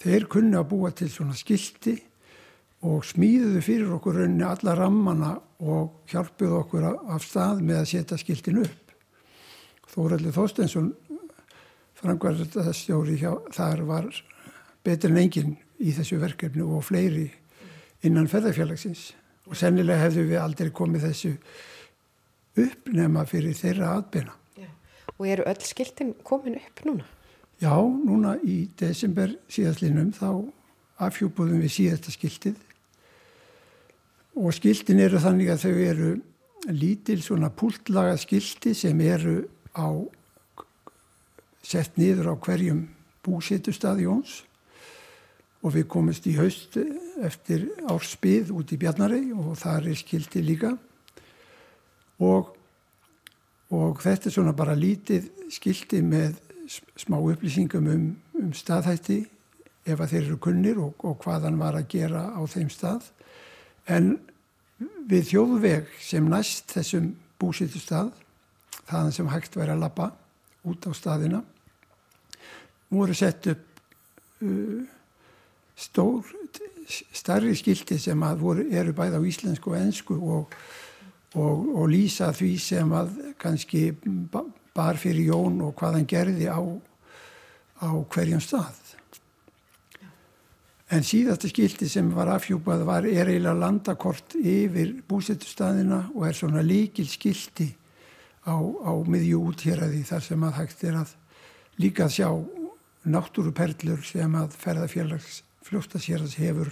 Þeir 0.00 0.26
kunni 0.30 0.58
að 0.58 0.68
búa 0.70 0.92
til 0.94 1.08
svona 1.10 1.36
skildi 1.36 1.96
og 2.84 3.04
smíðuðu 3.08 3.62
fyrir 3.64 3.92
okkur 3.96 4.18
rauninni 4.20 4.44
alla 4.44 4.74
rammana 4.76 5.32
og 5.64 6.04
hjálpuðu 6.10 6.58
okkur 6.58 6.86
af 6.92 7.24
stað 7.24 7.62
með 7.64 7.80
að 7.80 7.90
setja 7.94 8.18
skildin 8.20 8.60
upp. 8.64 8.92
Þóraldur 9.94 10.34
Þóstensson 10.36 10.90
frangvarðastjóri 11.96 13.16
hjá 13.22 13.30
þar 13.54 13.84
var 13.88 14.08
betur 14.84 15.14
en 15.14 15.22
enginn 15.22 15.54
í 15.80 15.94
þessu 15.96 16.18
verkefni 16.20 16.64
og 16.64 16.84
fleiri 16.84 17.30
innan 18.04 18.28
ferðarfélagsins 18.28 19.12
og 19.48 19.56
sennilega 19.56 20.04
hefðu 20.04 20.26
við 20.28 20.42
aldrei 20.42 20.72
komið 20.74 21.08
þessu 21.08 21.32
uppnema 22.60 23.24
fyrir 23.28 23.56
þeirra 23.56 23.94
aðbena. 23.96 24.36
Já. 24.60 24.68
Og 25.16 25.24
eru 25.30 25.48
öll 25.48 25.64
skiltin 25.64 26.12
komin 26.26 26.60
upp 26.60 26.84
núna? 26.84 27.08
Já, 27.62 27.72
núna 27.80 28.36
í 28.44 28.66
desember 28.76 29.32
síðastlinum 29.48 30.12
þá 30.12 30.28
afhjúpuðum 31.04 31.62
við 31.64 31.76
síðasta 31.78 32.12
skiltið 32.12 32.60
og 34.34 34.54
skiltin 34.54 35.02
eru 35.02 35.20
þannig 35.22 35.52
að 35.52 35.64
þau 35.64 35.74
eru 35.84 36.10
lítil 36.74 37.20
svona 37.22 37.50
púltlaga 37.52 38.16
skilti 38.18 38.74
sem 38.74 39.00
eru 39.04 39.42
á 39.76 39.88
sett 41.64 41.96
niður 42.00 42.32
á 42.32 42.34
hverjum 42.36 42.84
búsétustad 43.24 44.00
í 44.02 44.08
óns 44.08 44.42
og 45.64 45.72
við 45.76 45.86
komumst 45.88 46.26
í 46.28 46.34
haust 46.36 46.76
eftir 47.24 47.70
árspið 47.88 48.52
út 48.52 48.74
í 48.74 48.78
Bjarnarei 48.80 49.30
og 49.32 49.54
það 49.60 49.88
er 49.92 50.00
skildi 50.00 50.42
líka. 50.44 50.74
Og, 52.20 52.50
og 53.72 54.02
þetta 54.02 54.28
er 54.28 54.34
svona 54.34 54.52
bara 54.56 54.76
lítið 54.76 55.30
skildi 55.52 56.02
með 56.04 56.36
smá 57.00 57.16
upplýsingum 57.16 57.88
um, 57.92 58.04
um 58.40 58.52
staðhætti 58.56 59.22
ef 59.84 60.00
að 60.00 60.10
þeir 60.12 60.22
eru 60.22 60.38
kunnir 60.40 60.80
og, 60.80 61.00
og 61.04 61.18
hvað 61.24 61.48
hann 61.48 61.60
var 61.60 61.76
að 61.78 61.88
gera 61.96 62.28
á 62.32 62.40
þeim 62.48 62.70
stað 62.72 63.08
en 63.90 64.14
við 65.08 65.30
þjóðveg 65.32 65.90
sem 66.00 66.28
næst 66.30 66.72
þessum 66.72 67.10
búsitu 67.40 67.80
stað 67.82 68.12
þaðan 68.84 69.16
sem 69.16 69.28
hægt 69.32 69.56
væri 69.56 69.74
að 69.74 69.84
lappa 69.84 70.10
út 70.64 70.86
á 70.88 70.90
staðina 70.96 71.42
voru 72.94 73.16
sett 73.16 73.48
upp 73.52 74.44
uh, 74.44 74.82
stór, 75.76 76.24
starri 77.12 77.54
skildi 77.58 77.98
sem 77.98 78.24
voru, 78.40 78.66
eru 78.70 78.94
bæð 78.96 79.18
á 79.18 79.20
íslensku 79.24 79.72
og 79.72 79.78
ennsku 79.80 80.16
og, 80.18 80.54
og, 81.34 81.68
og 81.74 81.88
lýsa 81.90 82.30
því 82.36 82.52
sem 82.62 82.94
að 82.94 83.16
kannski 83.40 83.88
bar 84.74 85.00
fyrir 85.00 85.32
Jón 85.32 85.60
og 85.64 85.74
hvað 85.78 85.98
hann 85.98 86.08
gerði 86.10 86.48
á, 86.50 86.60
á 87.82 87.88
hverjum 88.14 88.42
stað. 88.42 88.83
En 90.94 91.02
síðasta 91.02 91.48
skildi 91.50 91.88
sem 91.90 92.10
var 92.14 92.28
afhjúpað 92.30 92.84
var 92.86 93.06
er 93.08 93.26
eiginlega 93.26 93.58
landakort 93.58 94.36
yfir 94.38 94.92
búsetustæðina 95.08 96.04
og 96.14 96.28
er 96.28 96.36
svona 96.38 96.62
líkil 96.62 97.08
skildi 97.10 97.66
á, 98.46 98.54
á 98.54 98.92
miðjú 99.02 99.40
úthýraði 99.50 100.04
þar 100.06 100.22
sem 100.22 100.44
að 100.46 100.60
hægt 100.60 100.84
er 100.86 101.00
að 101.00 101.14
líka 101.82 102.06
sjá 102.06 102.28
náttúruperlur 103.10 104.04
sem 104.06 104.38
að 104.38 104.54
ferðarfélags 104.60 105.40
fljóstaséras 105.66 106.38
hefur 106.38 106.70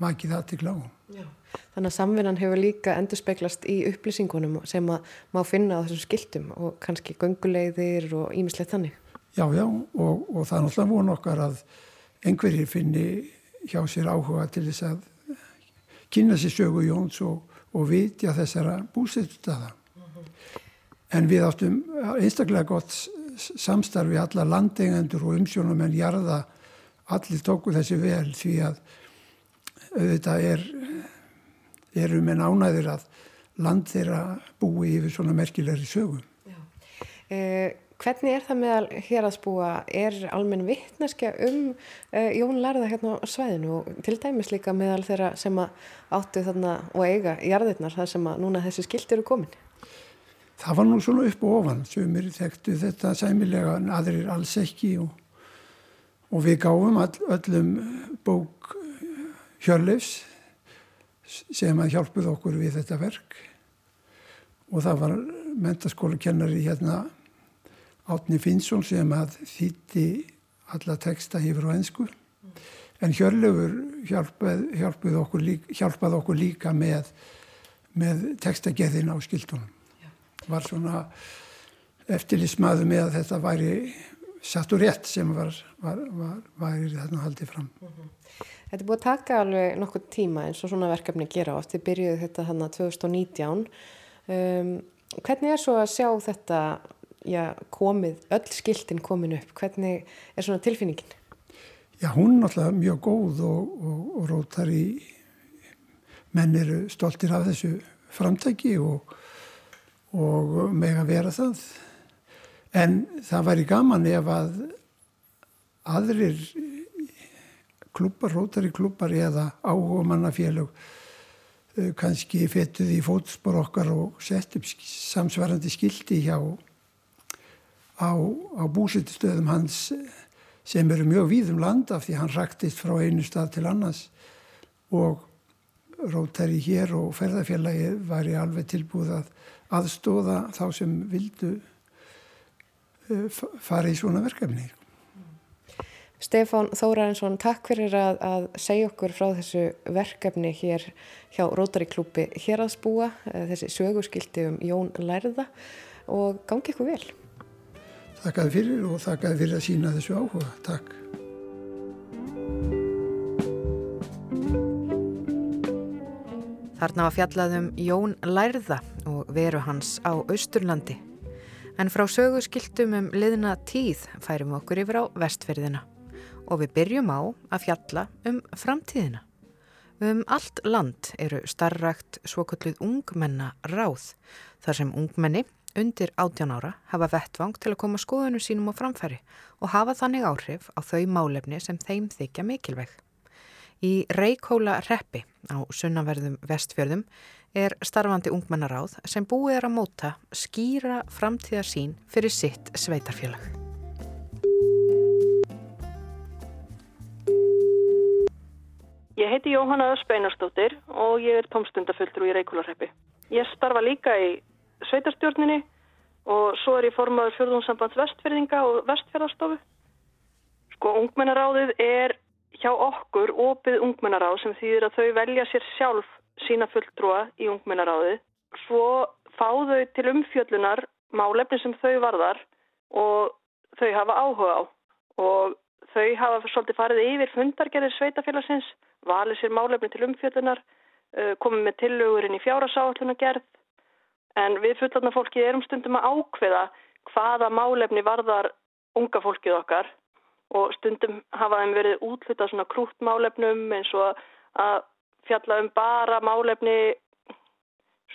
makið 0.00 0.36
aðtikla 0.38 0.76
á. 0.76 0.78
Já. 1.18 1.26
Þannig 1.74 1.90
að 1.90 1.96
samvinnan 1.96 2.38
hefur 2.38 2.62
líka 2.62 2.94
endurspeglast 3.00 3.66
í 3.66 3.80
upplýsingunum 3.90 4.60
sem 4.70 4.86
að 4.94 5.10
má 5.34 5.42
finna 5.48 5.82
á 5.82 5.84
þessum 5.88 6.04
skiltum 6.04 6.48
og 6.54 6.78
kannski 6.84 7.18
göngulegðir 7.18 8.12
og 8.14 8.30
ímislegt 8.30 8.76
þannig. 8.76 8.94
Já, 9.34 9.46
já 9.50 9.66
og, 9.66 10.22
og 10.30 10.46
það 10.46 10.56
er 10.56 10.64
náttúrulega 10.68 10.90
von 10.94 11.14
okkar 11.18 11.46
að 11.48 11.60
einhverjir 12.30 12.70
finni 12.70 13.06
hjá 13.68 13.80
sér 13.88 14.10
áhuga 14.12 14.46
til 14.52 14.64
þess 14.68 14.82
að 14.88 14.98
kynna 16.10 16.36
sér 16.40 16.54
sögu 16.54 16.84
Jóns 16.86 17.20
og, 17.22 17.42
og 17.72 17.88
vitja 17.88 18.32
þessara. 18.34 18.80
-huh. 18.94 20.24
En 21.12 21.28
við 21.28 21.44
áttum 21.44 21.84
einstaklega 22.18 22.62
gott 22.64 23.08
samstarfi 23.36 24.16
alla 24.16 24.44
landeigendur 24.44 25.22
og 25.24 25.36
umsjónum 25.40 25.80
en 25.80 25.92
jarða 25.92 26.44
allir 27.06 27.42
tóku 27.42 27.72
þessi 27.72 27.96
vel 27.96 28.32
því 28.34 28.56
að 28.68 28.80
auðvitað 29.96 30.40
er 30.40 30.60
eru 31.94 32.20
með 32.22 32.36
nánæðir 32.42 32.90
að 32.92 33.06
land 33.64 33.88
þeirra 33.90 34.20
búi 34.60 34.96
yfir 34.98 35.10
svona 35.10 35.34
merkilegri 35.36 35.86
sögum. 35.86 36.22
Eh, 37.30 37.70
hvernig 38.00 38.34
er 38.34 38.44
það 38.46 38.60
meðal 38.62 39.00
hér 39.08 39.28
að 39.28 39.36
spúa? 39.36 39.70
Er 39.86 40.16
almenn 40.34 40.66
vittneskja 40.68 41.32
um 41.46 41.60
eh, 42.12 42.32
Jón 42.38 42.60
Lærða 42.62 42.88
hérna 42.90 43.16
á 43.20 43.24
svæðinu 43.28 43.80
og 43.80 43.90
til 44.06 44.16
dæmis 44.22 44.52
líka 44.54 44.74
meðal 44.76 45.04
þeirra 45.06 45.32
sem 45.40 45.58
áttu 45.60 46.44
þarna 46.46 46.76
og 46.94 47.04
eiga 47.06 47.36
jarðirnar 47.44 47.96
þar 47.96 48.12
sem 48.14 48.30
að 48.30 48.44
núna 48.44 48.64
þessi 48.64 48.86
skilt 48.88 49.12
eru 49.16 49.26
komin? 49.26 49.52
Það 50.60 50.76
var 50.76 50.88
nú 50.90 51.00
svona 51.00 51.24
upp 51.28 51.44
og 51.44 51.56
ofan 51.62 51.86
sem 51.88 52.16
er 52.20 52.28
þekktu 52.34 52.76
þetta 52.82 53.14
sæmilega 53.16 53.78
en 53.80 53.92
aðrir 53.96 54.28
alls 54.32 54.56
ekki 54.60 54.96
og 55.00 55.16
og 56.30 56.44
við 56.44 56.60
gáum 56.62 56.98
all, 57.02 57.14
öllum 57.34 57.70
bók 58.26 58.74
Hjörleifs 59.60 60.20
sem 61.26 61.78
að 61.82 61.96
hjálpuð 61.96 62.28
okkur 62.32 62.58
við 62.58 62.78
þetta 62.78 62.98
verk 63.00 63.38
og 64.70 64.84
það 64.84 65.00
var 65.02 65.16
mentaskóla 65.60 66.18
kennari 66.22 66.62
hérna 66.64 67.02
Átni 68.10 68.40
Finnsson 68.42 68.82
sem 68.86 69.12
að 69.14 69.36
þýtti 69.46 70.06
alla 70.74 70.96
texta 71.00 71.40
yfir 71.42 71.66
á 71.66 71.70
ennsku 71.74 72.06
en 73.00 73.14
Hjörleifur 73.16 73.76
hjálpað, 74.08 74.64
hjálpað, 74.76 75.18
okkur 75.24 75.44
líka, 75.44 75.74
hjálpað 75.78 76.16
okkur 76.20 76.38
líka 76.38 76.72
með, 76.76 77.10
með 77.98 78.24
textageðin 78.42 79.12
á 79.12 79.16
skildunum 79.24 79.68
var 80.50 80.66
svona 80.66 81.04
eftirlismæðu 82.10 82.86
með 82.88 83.04
að 83.06 83.16
þetta 83.18 83.40
væri 83.44 83.74
satt 84.42 84.72
og 84.72 84.80
rétt 84.82 85.08
sem 85.08 85.34
var, 85.36 85.52
var, 85.82 86.00
var, 86.16 86.38
var 86.60 86.78
þarna 86.94 87.24
haldið 87.24 87.52
fram. 87.52 87.68
Þetta 88.70 88.78
er 88.78 88.86
búið 88.86 88.96
að 88.96 89.04
taka 89.04 89.40
alveg 89.42 89.76
nokkur 89.80 90.06
tíma 90.12 90.46
eins 90.48 90.62
og 90.64 90.72
svona 90.72 90.88
verkefni 90.90 91.26
gera 91.30 91.56
oft. 91.58 91.74
Þið 91.74 91.84
byrjuðu 91.88 92.20
þetta 92.22 92.46
hann 92.48 92.64
að 92.64 92.78
2019. 92.78 93.64
Um, 94.30 94.72
hvernig 95.20 95.54
er 95.54 95.60
svo 95.60 95.76
að 95.80 95.92
sjá 95.92 96.08
þetta 96.30 96.60
já, 97.26 97.54
komið, 97.74 98.20
öll 98.32 98.52
skiltin 98.54 99.00
komin 99.04 99.36
upp? 99.38 99.52
Hvernig 99.58 100.06
er 100.36 100.46
svona 100.46 100.62
tilfinningin? 100.64 101.16
Já, 102.00 102.08
hún 102.14 102.38
er 102.38 102.46
náttúrulega 102.46 102.76
mjög 102.78 103.00
góð 103.04 103.40
og, 103.44 103.72
og, 103.84 104.04
og 104.16 104.28
rótar 104.30 104.70
í 104.72 104.84
menn 106.32 106.56
eru 106.56 106.82
stoltir 106.88 107.34
af 107.36 107.44
þessu 107.50 107.74
framtæki 108.14 108.76
og, 108.80 109.14
og 110.16 110.70
meg 110.72 110.96
að 110.96 111.10
vera 111.10 111.32
það. 111.34 111.60
En 112.72 113.02
það 113.26 113.46
væri 113.50 113.66
gaman 113.68 114.06
ef 114.08 114.30
að 114.30 114.56
aðrir 115.90 116.40
klubbar, 117.92 118.32
rótari 118.32 118.70
klubbar 118.72 119.12
eða 119.12 119.50
áhuga 119.60 120.06
mannafélög 120.12 120.68
eh, 121.76 121.92
kannski 121.98 122.46
fettuð 122.48 122.94
í 122.94 123.00
fótspor 123.04 123.58
okkar 123.64 123.90
og 123.92 124.22
sett 124.24 124.56
upp 124.56 124.68
samsvarandi 124.70 125.72
skildi 125.72 126.22
hjá 126.28 126.38
á, 128.00 128.12
á 128.56 128.64
búsittustöðum 128.66 129.50
hans 129.52 129.90
sem 130.64 130.90
eru 130.92 131.06
mjög 131.08 131.28
víðum 131.30 131.60
land 131.60 131.92
af 131.94 132.06
því 132.06 132.16
hann 132.20 132.32
raktist 132.34 132.80
frá 132.80 132.96
einu 133.00 133.24
stað 133.26 133.52
til 133.56 133.66
annars 133.68 134.06
og 134.90 135.26
rótari 136.00 136.60
hér 136.64 136.94
og 136.96 137.12
ferðarfélagi 137.16 137.92
var 138.08 138.28
í 138.28 138.36
alveg 138.38 138.68
tilbúið 138.70 139.14
að 139.20 139.30
aðstóða 139.80 140.42
þá 140.56 140.64
sem 140.74 140.94
vildu 141.10 141.54
eh, 143.10 143.40
fara 143.60 143.90
í 143.90 143.96
svona 143.98 144.22
verkefni. 144.24 144.70
Stefán 146.20 146.68
Þórarinsson, 146.76 147.38
takk 147.40 147.70
fyrir 147.70 147.94
að, 147.96 148.18
að 148.20 148.46
segja 148.60 148.90
okkur 148.90 149.14
frá 149.16 149.30
þessu 149.38 149.62
verkefni 149.88 150.50
hér 150.52 150.84
hjá 151.32 151.46
Rótari 151.48 151.88
klúpi 151.88 152.26
hér 152.44 152.66
að 152.66 152.74
spúa, 152.74 153.08
eh, 153.32 153.46
þessi 153.52 153.70
sögurskildi 153.78 154.50
um 154.50 154.60
Jón 154.64 154.92
Lærða 155.00 155.48
og 156.10 156.42
gangi 156.50 156.74
ykkur 156.74 156.90
vel. 156.92 157.02
Þakkaði 158.20 158.50
fyrir 158.52 158.80
og 158.84 158.98
þakkaði 159.00 159.38
fyrir 159.40 159.56
að 159.56 159.62
sína 159.64 159.90
þessu 159.94 160.16
áhuga. 160.18 160.48
Takk. 160.66 160.96
Þarna 166.80 167.06
var 167.06 167.14
fjallaðum 167.16 167.70
Jón 167.80 168.12
Lærða 168.24 168.78
og 169.08 169.28
veru 169.36 169.60
hans 169.64 169.98
á 170.04 170.16
Austurlandi. 170.16 170.98
En 171.80 171.88
frá 171.92 172.04
sögurskildum 172.08 172.96
um 172.96 173.08
liðna 173.16 173.54
tíð 173.68 174.04
færum 174.24 174.52
okkur 174.58 174.82
yfir 174.84 175.00
á 175.00 175.04
vestferðina 175.16 175.82
og 176.50 176.60
við 176.60 176.72
byrjum 176.76 177.12
á 177.12 177.20
að 177.52 177.66
fjalla 177.66 178.06
um 178.28 178.40
framtíðina. 178.52 179.22
Um 180.00 180.22
allt 180.32 180.60
land 180.64 181.12
eru 181.20 181.42
starrakt 181.48 182.20
svokölluð 182.28 182.80
ungmenna 182.84 183.52
ráð 183.68 184.14
þar 184.64 184.78
sem 184.80 184.92
ungmenni 184.96 185.44
undir 185.78 186.10
18 186.16 186.50
ára 186.50 186.72
hafa 186.92 187.08
vettvang 187.12 187.54
til 187.60 187.74
að 187.74 187.80
koma 187.82 188.00
skoðunum 188.00 188.42
sínum 188.42 188.70
á 188.70 188.74
framfæri 188.74 189.20
og 189.60 189.72
hafa 189.74 189.94
þannig 189.98 190.26
áhrif 190.26 190.70
á 190.74 190.80
þau 190.82 191.04
málefni 191.06 191.60
sem 191.60 191.78
þeim 191.78 192.08
þykja 192.12 192.46
mikilvæg. 192.46 192.90
Í 193.80 194.04
Reykjóla 194.12 194.80
reppi 194.88 195.22
á 195.48 195.64
sunnanverðum 195.72 196.36
vestfjörðum 196.44 197.06
er 197.56 197.74
starfandi 197.82 198.32
ungmennaráð 198.34 198.98
sem 199.08 199.24
búið 199.24 199.56
er 199.56 199.66
að 199.68 199.76
móta 199.78 200.12
skýra 200.36 201.00
framtíðarsín 201.10 201.96
fyrir 202.10 202.34
sitt 202.34 202.70
sveitarfélag. 202.76 203.40
Ég 209.20 209.28
heiti 209.28 209.52
Jóhanna 209.52 209.90
Öspeinarstóttir 209.92 210.78
og 210.88 211.20
ég 211.20 211.42
er 211.42 211.48
tómstundafulltrú 211.52 212.30
í 212.30 212.36
Reykjólarheppi. 212.36 212.86
Ég 213.34 213.48
starfa 213.52 213.82
líka 213.84 214.14
í 214.16 214.30
sveitarstjórninni 214.88 215.60
og 216.30 216.56
svo 216.62 216.76
er 216.78 216.88
ég 216.90 216.96
formadur 216.96 217.34
fjörðunsambands 217.36 217.98
vestfyrðinga 217.98 218.62
og 218.66 218.82
vestfjörðarstofu. 218.88 219.58
Sko, 220.76 220.92
ungmennaráðið 221.02 221.72
er 221.84 222.16
hjá 222.60 222.70
okkur 222.72 223.32
opið 223.36 223.80
ungmennaráð 223.84 224.40
sem 224.42 224.56
þýðir 224.60 224.88
að 224.88 224.96
þau 224.98 225.08
velja 225.20 225.46
sér 225.50 225.66
sjálf 225.76 226.10
sína 226.46 226.68
fulltrúa 226.72 227.26
í 227.40 227.48
ungmennaráðið. 227.52 228.20
Svo 228.66 229.06
fá 229.38 229.48
þau 229.48 229.80
til 229.96 230.06
umfjöllunar 230.12 230.84
málefni 231.16 231.60
sem 231.62 231.74
þau 231.82 232.00
varðar 232.04 232.40
og 232.90 233.32
þau 233.80 233.90
hafa 233.96 234.18
áhuga 234.24 234.54
á 234.56 234.62
og 235.20 235.56
þau 235.94 236.08
hafa 236.20 236.52
svolítið 236.52 236.78
farið 236.78 237.02
yfir 237.06 237.32
fundargerðir 237.34 237.96
sveitafélagsins 237.96 238.68
valið 239.08 239.40
sér 239.40 239.54
málefni 239.54 239.88
til 239.92 240.04
umfjöldunar, 240.06 240.60
uh, 240.60 241.32
komið 241.42 241.66
með 241.66 241.78
tillögurinn 241.82 242.36
í 242.36 242.42
fjárasáalluna 242.44 243.16
gerð 243.20 243.44
en 244.38 244.60
við 244.62 244.78
fullarna 244.78 245.12
fólki 245.14 245.42
erum 245.42 245.62
stundum 245.66 245.98
að 245.98 246.06
ákveða 246.12 246.64
hvaða 247.10 247.50
málefni 247.50 248.04
varðar 248.06 248.50
unga 248.98 249.22
fólkið 249.24 249.56
okkar 249.58 249.88
og 250.54 250.74
stundum 250.78 251.20
hafa 251.36 251.62
þeim 251.62 251.74
verið 251.78 252.04
útlutað 252.06 252.50
svona 252.50 252.66
krút 252.70 252.94
málefnum 253.06 253.70
eins 253.74 253.92
og 253.94 254.18
að 254.58 254.82
fjalla 255.28 255.60
um 255.62 255.70
bara 255.74 256.20
málefni 256.24 256.94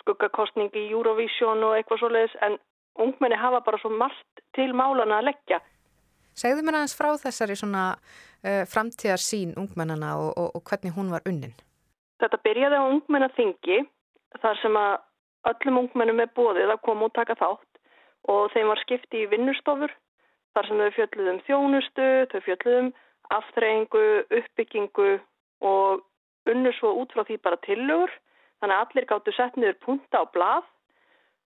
skuggakostning 0.01 0.73
í 0.75 0.89
Eurovision 0.91 1.63
og 1.63 1.78
eitthvað 1.78 2.01
svo 2.01 2.12
leiðis 2.12 2.36
en 2.45 2.58
ungmenni 2.99 3.39
hafa 3.39 3.62
bara 3.63 3.80
svo 3.80 3.91
margt 3.91 4.43
til 4.56 4.73
málana 4.75 5.21
að 5.21 5.30
leggja. 5.32 5.62
Segðu 6.36 6.65
mér 6.67 6.82
aðeins 6.82 6.97
frá 6.99 7.13
þessari 7.19 7.56
svona 7.56 7.86
uh, 7.95 8.63
framtíðar 8.67 9.21
sín 9.23 9.56
ungmennana 9.60 10.17
og, 10.19 10.34
og, 10.36 10.49
og 10.60 10.63
hvernig 10.67 10.95
hún 10.97 11.12
var 11.13 11.23
unnin? 11.30 11.56
Þetta 12.19 12.41
byrjaði 12.43 12.80
á 12.80 12.84
ungmennaþingi 12.91 13.80
þar 14.43 14.60
sem 14.60 14.80
að 14.80 14.97
öllum 15.52 15.80
ungmennum 15.84 16.22
er 16.24 16.32
bóðið 16.38 16.74
að 16.74 16.84
koma 16.88 17.10
og 17.10 17.16
taka 17.16 17.38
þátt. 17.40 17.72
Og 18.32 18.52
þeim 18.54 18.72
var 18.72 18.82
skipti 18.82 19.24
í 19.24 19.30
vinnustofur 19.32 19.94
þar 20.56 20.68
sem 20.68 20.82
þau 20.82 20.92
fjöldluðum 20.98 21.42
þjónustu, 21.48 22.10
þau 22.32 22.40
fjöldluðum 22.46 22.92
aftreyingu, 23.36 24.06
uppbyggingu 24.40 25.10
og 25.66 26.06
unnur 26.50 26.78
svo 26.78 26.94
út 27.02 27.14
frá 27.14 27.26
því 27.28 27.40
bara 27.44 27.62
tillögur. 27.66 28.14
Þannig 28.62 28.78
að 28.78 28.86
allir 28.86 29.10
gáttu 29.10 29.34
sett 29.36 29.58
niður 29.60 29.78
punta 29.86 30.22
á 30.22 30.26
blað. 30.34 30.66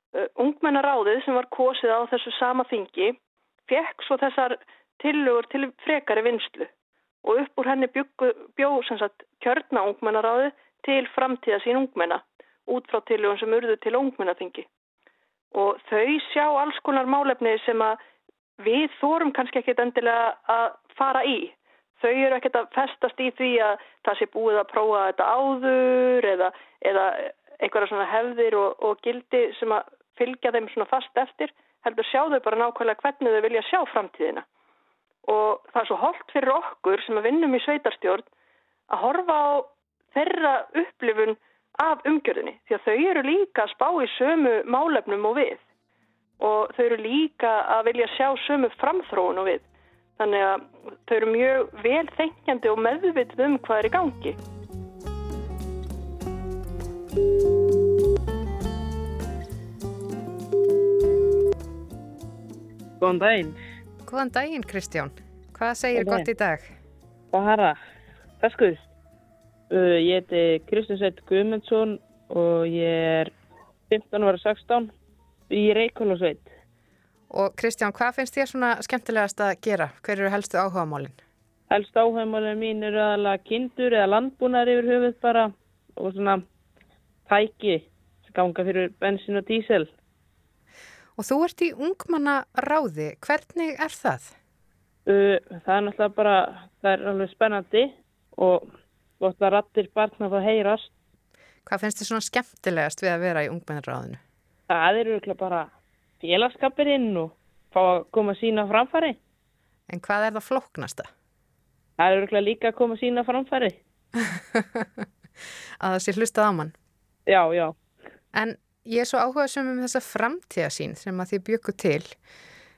Uh, 0.10 0.26
ungmennaráðið 0.42 1.24
sem 1.26 1.36
var 1.38 1.50
kosið 1.54 1.92
á 1.94 2.02
þessu 2.10 2.32
sama 2.40 2.64
þingi 2.70 3.12
fekk 3.70 4.06
svo 4.08 4.18
þessar 4.18 4.56
tillögur 5.04 5.46
til 5.52 5.68
frekari 5.86 6.24
vinslu 6.26 6.66
og 7.28 7.44
upp 7.44 7.62
úr 7.62 7.70
henni 7.70 7.90
bjóð 7.94 8.90
kjörna 9.44 9.84
ungmennaráði 9.92 10.50
til 10.88 11.04
framtíða 11.14 11.60
sín 11.66 11.78
ungmenna 11.84 12.22
út 12.75 12.89
frá 12.91 13.01
tillögun 13.08 13.39
sem 13.41 13.55
urðu 13.58 13.75
til 13.82 13.95
ungmennaþingi. 13.99 14.65
Og 15.58 15.79
þau 15.89 16.17
sjá 16.29 16.45
alls 16.45 16.79
konar 16.86 17.10
málefni 17.10 17.55
sem 17.65 17.82
að 17.82 18.03
við 18.65 18.89
þórum 18.99 19.34
kannski 19.36 19.62
ekkit 19.62 19.82
endilega 19.82 20.36
að 20.51 20.67
fara 20.99 21.23
í. 21.25 21.39
Þau 21.99 22.12
eru 22.12 22.38
ekkit 22.38 22.55
að 22.55 22.69
festast 22.75 23.19
í 23.19 23.32
því 23.38 23.51
að 23.63 23.88
það 24.08 24.19
sé 24.19 24.27
búið 24.34 24.60
að 24.62 24.69
prófa 24.73 25.05
þetta 25.10 25.32
áður 25.36 26.27
eða, 26.34 26.51
eða 26.91 27.08
einhverja 27.60 27.89
svona 27.91 28.12
hefðir 28.13 28.55
og, 28.60 28.86
og 28.86 29.01
gildi 29.03 29.41
sem 29.60 29.73
að 29.75 29.89
fylgja 30.19 30.53
þeim 30.55 30.69
svona 30.71 30.88
fast 30.91 31.19
eftir 31.19 31.51
heldur 31.88 32.08
sjá 32.08 32.23
þau 32.27 32.39
bara 32.43 32.60
nákvæmlega 32.60 33.03
hvernig 33.03 33.36
þau 33.36 33.45
vilja 33.45 33.65
sjá 33.67 33.79
framtíðina 33.91 34.45
og 35.32 35.67
það 35.73 35.82
er 35.82 35.89
svo 35.89 35.99
holdt 36.01 36.34
fyrir 36.34 36.55
okkur 36.55 37.03
sem 37.05 37.19
að 37.19 37.27
vinnum 37.29 37.55
í 37.55 37.62
sveitarstjórn 37.63 38.25
að 38.89 39.03
horfa 39.03 39.36
á 39.36 39.49
þeirra 40.15 40.53
upplifun 40.82 41.36
af 41.80 42.04
umgjörðinni 42.08 42.56
því 42.68 42.76
að 42.76 42.86
þau 42.86 42.98
eru 43.12 43.24
líka 43.24 43.63
að 43.63 43.74
spá 43.74 43.88
í 44.04 44.08
sömu 44.18 44.54
málefnum 44.68 45.28
og 45.30 45.38
við 45.39 45.58
og 46.44 46.74
þau 46.76 46.86
eru 46.86 47.00
líka 47.04 47.52
að 47.78 47.89
vilja 47.89 48.08
sjá 48.18 48.28
sömu 48.46 48.70
framþróun 48.80 49.42
og 49.42 49.50
við 49.50 49.62
þannig 50.20 50.46
að 50.50 50.65
þau 51.08 51.15
eru 51.18 51.32
mjög 51.34 51.74
vel 51.86 52.06
þengjandi 52.18 52.72
og 52.74 52.82
meðvitið 52.88 53.46
um 53.48 53.60
hvað 53.63 53.84
er 53.84 53.89
í 53.89 53.94
gangi 53.96 54.36
Góðan 63.00 63.24
daginn 63.24 63.56
Góðan 64.10 64.32
daginn 64.34 64.63
Kristján. 64.68 65.12
Hvað 65.56 65.74
segir 65.78 66.04
Góðan 66.04 66.24
gott 66.26 66.32
í 66.32 66.38
dag? 66.39 66.63
Bara, 67.32 67.74
feskur. 68.42 68.80
Uh, 69.69 69.99
ég 70.01 70.23
heiti 70.23 70.63
Kristján 70.65 70.97
Sveit 70.97 71.19
Guðmundsson 71.29 71.99
og 72.34 72.63
ég 72.65 73.03
er 73.21 73.29
15 73.93 74.23
ára 74.25 74.39
16 74.41 74.88
í 75.53 75.67
Reykjólasveit. 75.77 76.41
Og 77.29 77.53
Kristján, 77.53 77.93
hvað 77.93 78.15
finnst 78.17 78.38
þér 78.38 78.49
svona 78.49 78.69
skemmtilegast 78.86 79.41
að 79.45 79.60
gera? 79.62 79.91
Hver 80.01 80.17
eru 80.17 80.32
helstu 80.34 80.58
áhugamálinn? 80.58 81.13
Helst 81.69 81.93
áhæmálið 81.93 82.58
mín 82.58 82.82
eru 82.88 82.97
aðalega 82.97 83.43
kindur 83.45 83.93
eða 83.93 84.10
landbúnar 84.10 84.71
yfir 84.73 84.89
höfuð 84.89 85.19
bara 85.21 85.45
og 86.01 86.15
svona 86.15 86.39
tæki 87.29 87.77
sem 88.25 88.34
ganga 88.34 88.65
fyrir 88.65 88.89
bensin 88.97 89.38
og 89.38 89.45
dísel. 89.45 89.86
Og 91.13 91.29
þú 91.29 91.41
ert 91.45 91.62
í 91.62 91.69
ungmanna 91.77 92.39
ráði. 92.58 93.12
Hvernig 93.21 93.77
er 93.77 93.93
það? 93.93 94.32
Uh, 95.05 95.38
það 95.62 95.73
er 95.75 95.86
náttúrulega 95.86 96.15
bara, 96.17 96.38
það 96.82 96.95
er 96.95 97.10
alveg 97.13 97.34
spennandi 97.36 97.89
og 98.41 98.65
gott 99.19 99.43
að 99.43 99.53
rattir 99.55 99.89
barna 99.95 100.29
það 100.32 100.47
heyrast. 100.47 100.91
Hvað 101.67 101.84
finnst 101.84 102.01
þér 102.01 102.10
svona 102.10 102.25
skemmtilegast 102.25 103.03
við 103.03 103.12
að 103.13 103.23
vera 103.25 103.43
í 103.45 103.49
ungmennaráðinu? 103.51 104.19
Það 104.69 104.99
eru 105.01 105.15
örugglega 105.15 105.39
bara 105.39 105.62
félagskapirinn 106.23 107.12
og 107.19 107.34
fá 107.73 107.82
að 107.82 107.99
koma 108.15 108.36
sína 108.39 108.65
framfæri. 108.69 109.13
En 109.89 110.01
hvað 110.05 110.27
er 110.27 110.36
það 110.38 110.47
flóknasta? 110.47 111.05
Það 111.99 112.12
eru 112.12 112.21
örugglega 112.21 112.47
líka 112.47 112.71
að 112.71 112.77
koma 112.79 112.97
sína 113.01 113.25
framfæri. 113.27 113.71
Að 115.79 115.93
það 115.93 116.01
sé 116.03 116.13
hlustað 116.17 116.49
á 116.49 116.53
mann. 116.55 116.71
Já, 117.29 117.43
já. 117.55 117.67
En 118.36 118.55
ég 118.89 119.03
er 119.03 119.10
svo 119.10 119.21
áhugaðsum 119.21 119.69
um 119.71 119.84
þessa 119.84 120.01
framtíðasín 120.03 120.95
sem 120.99 121.21
að 121.21 121.36
þið 121.36 121.43
byggu 121.49 121.75
til. 121.79 122.01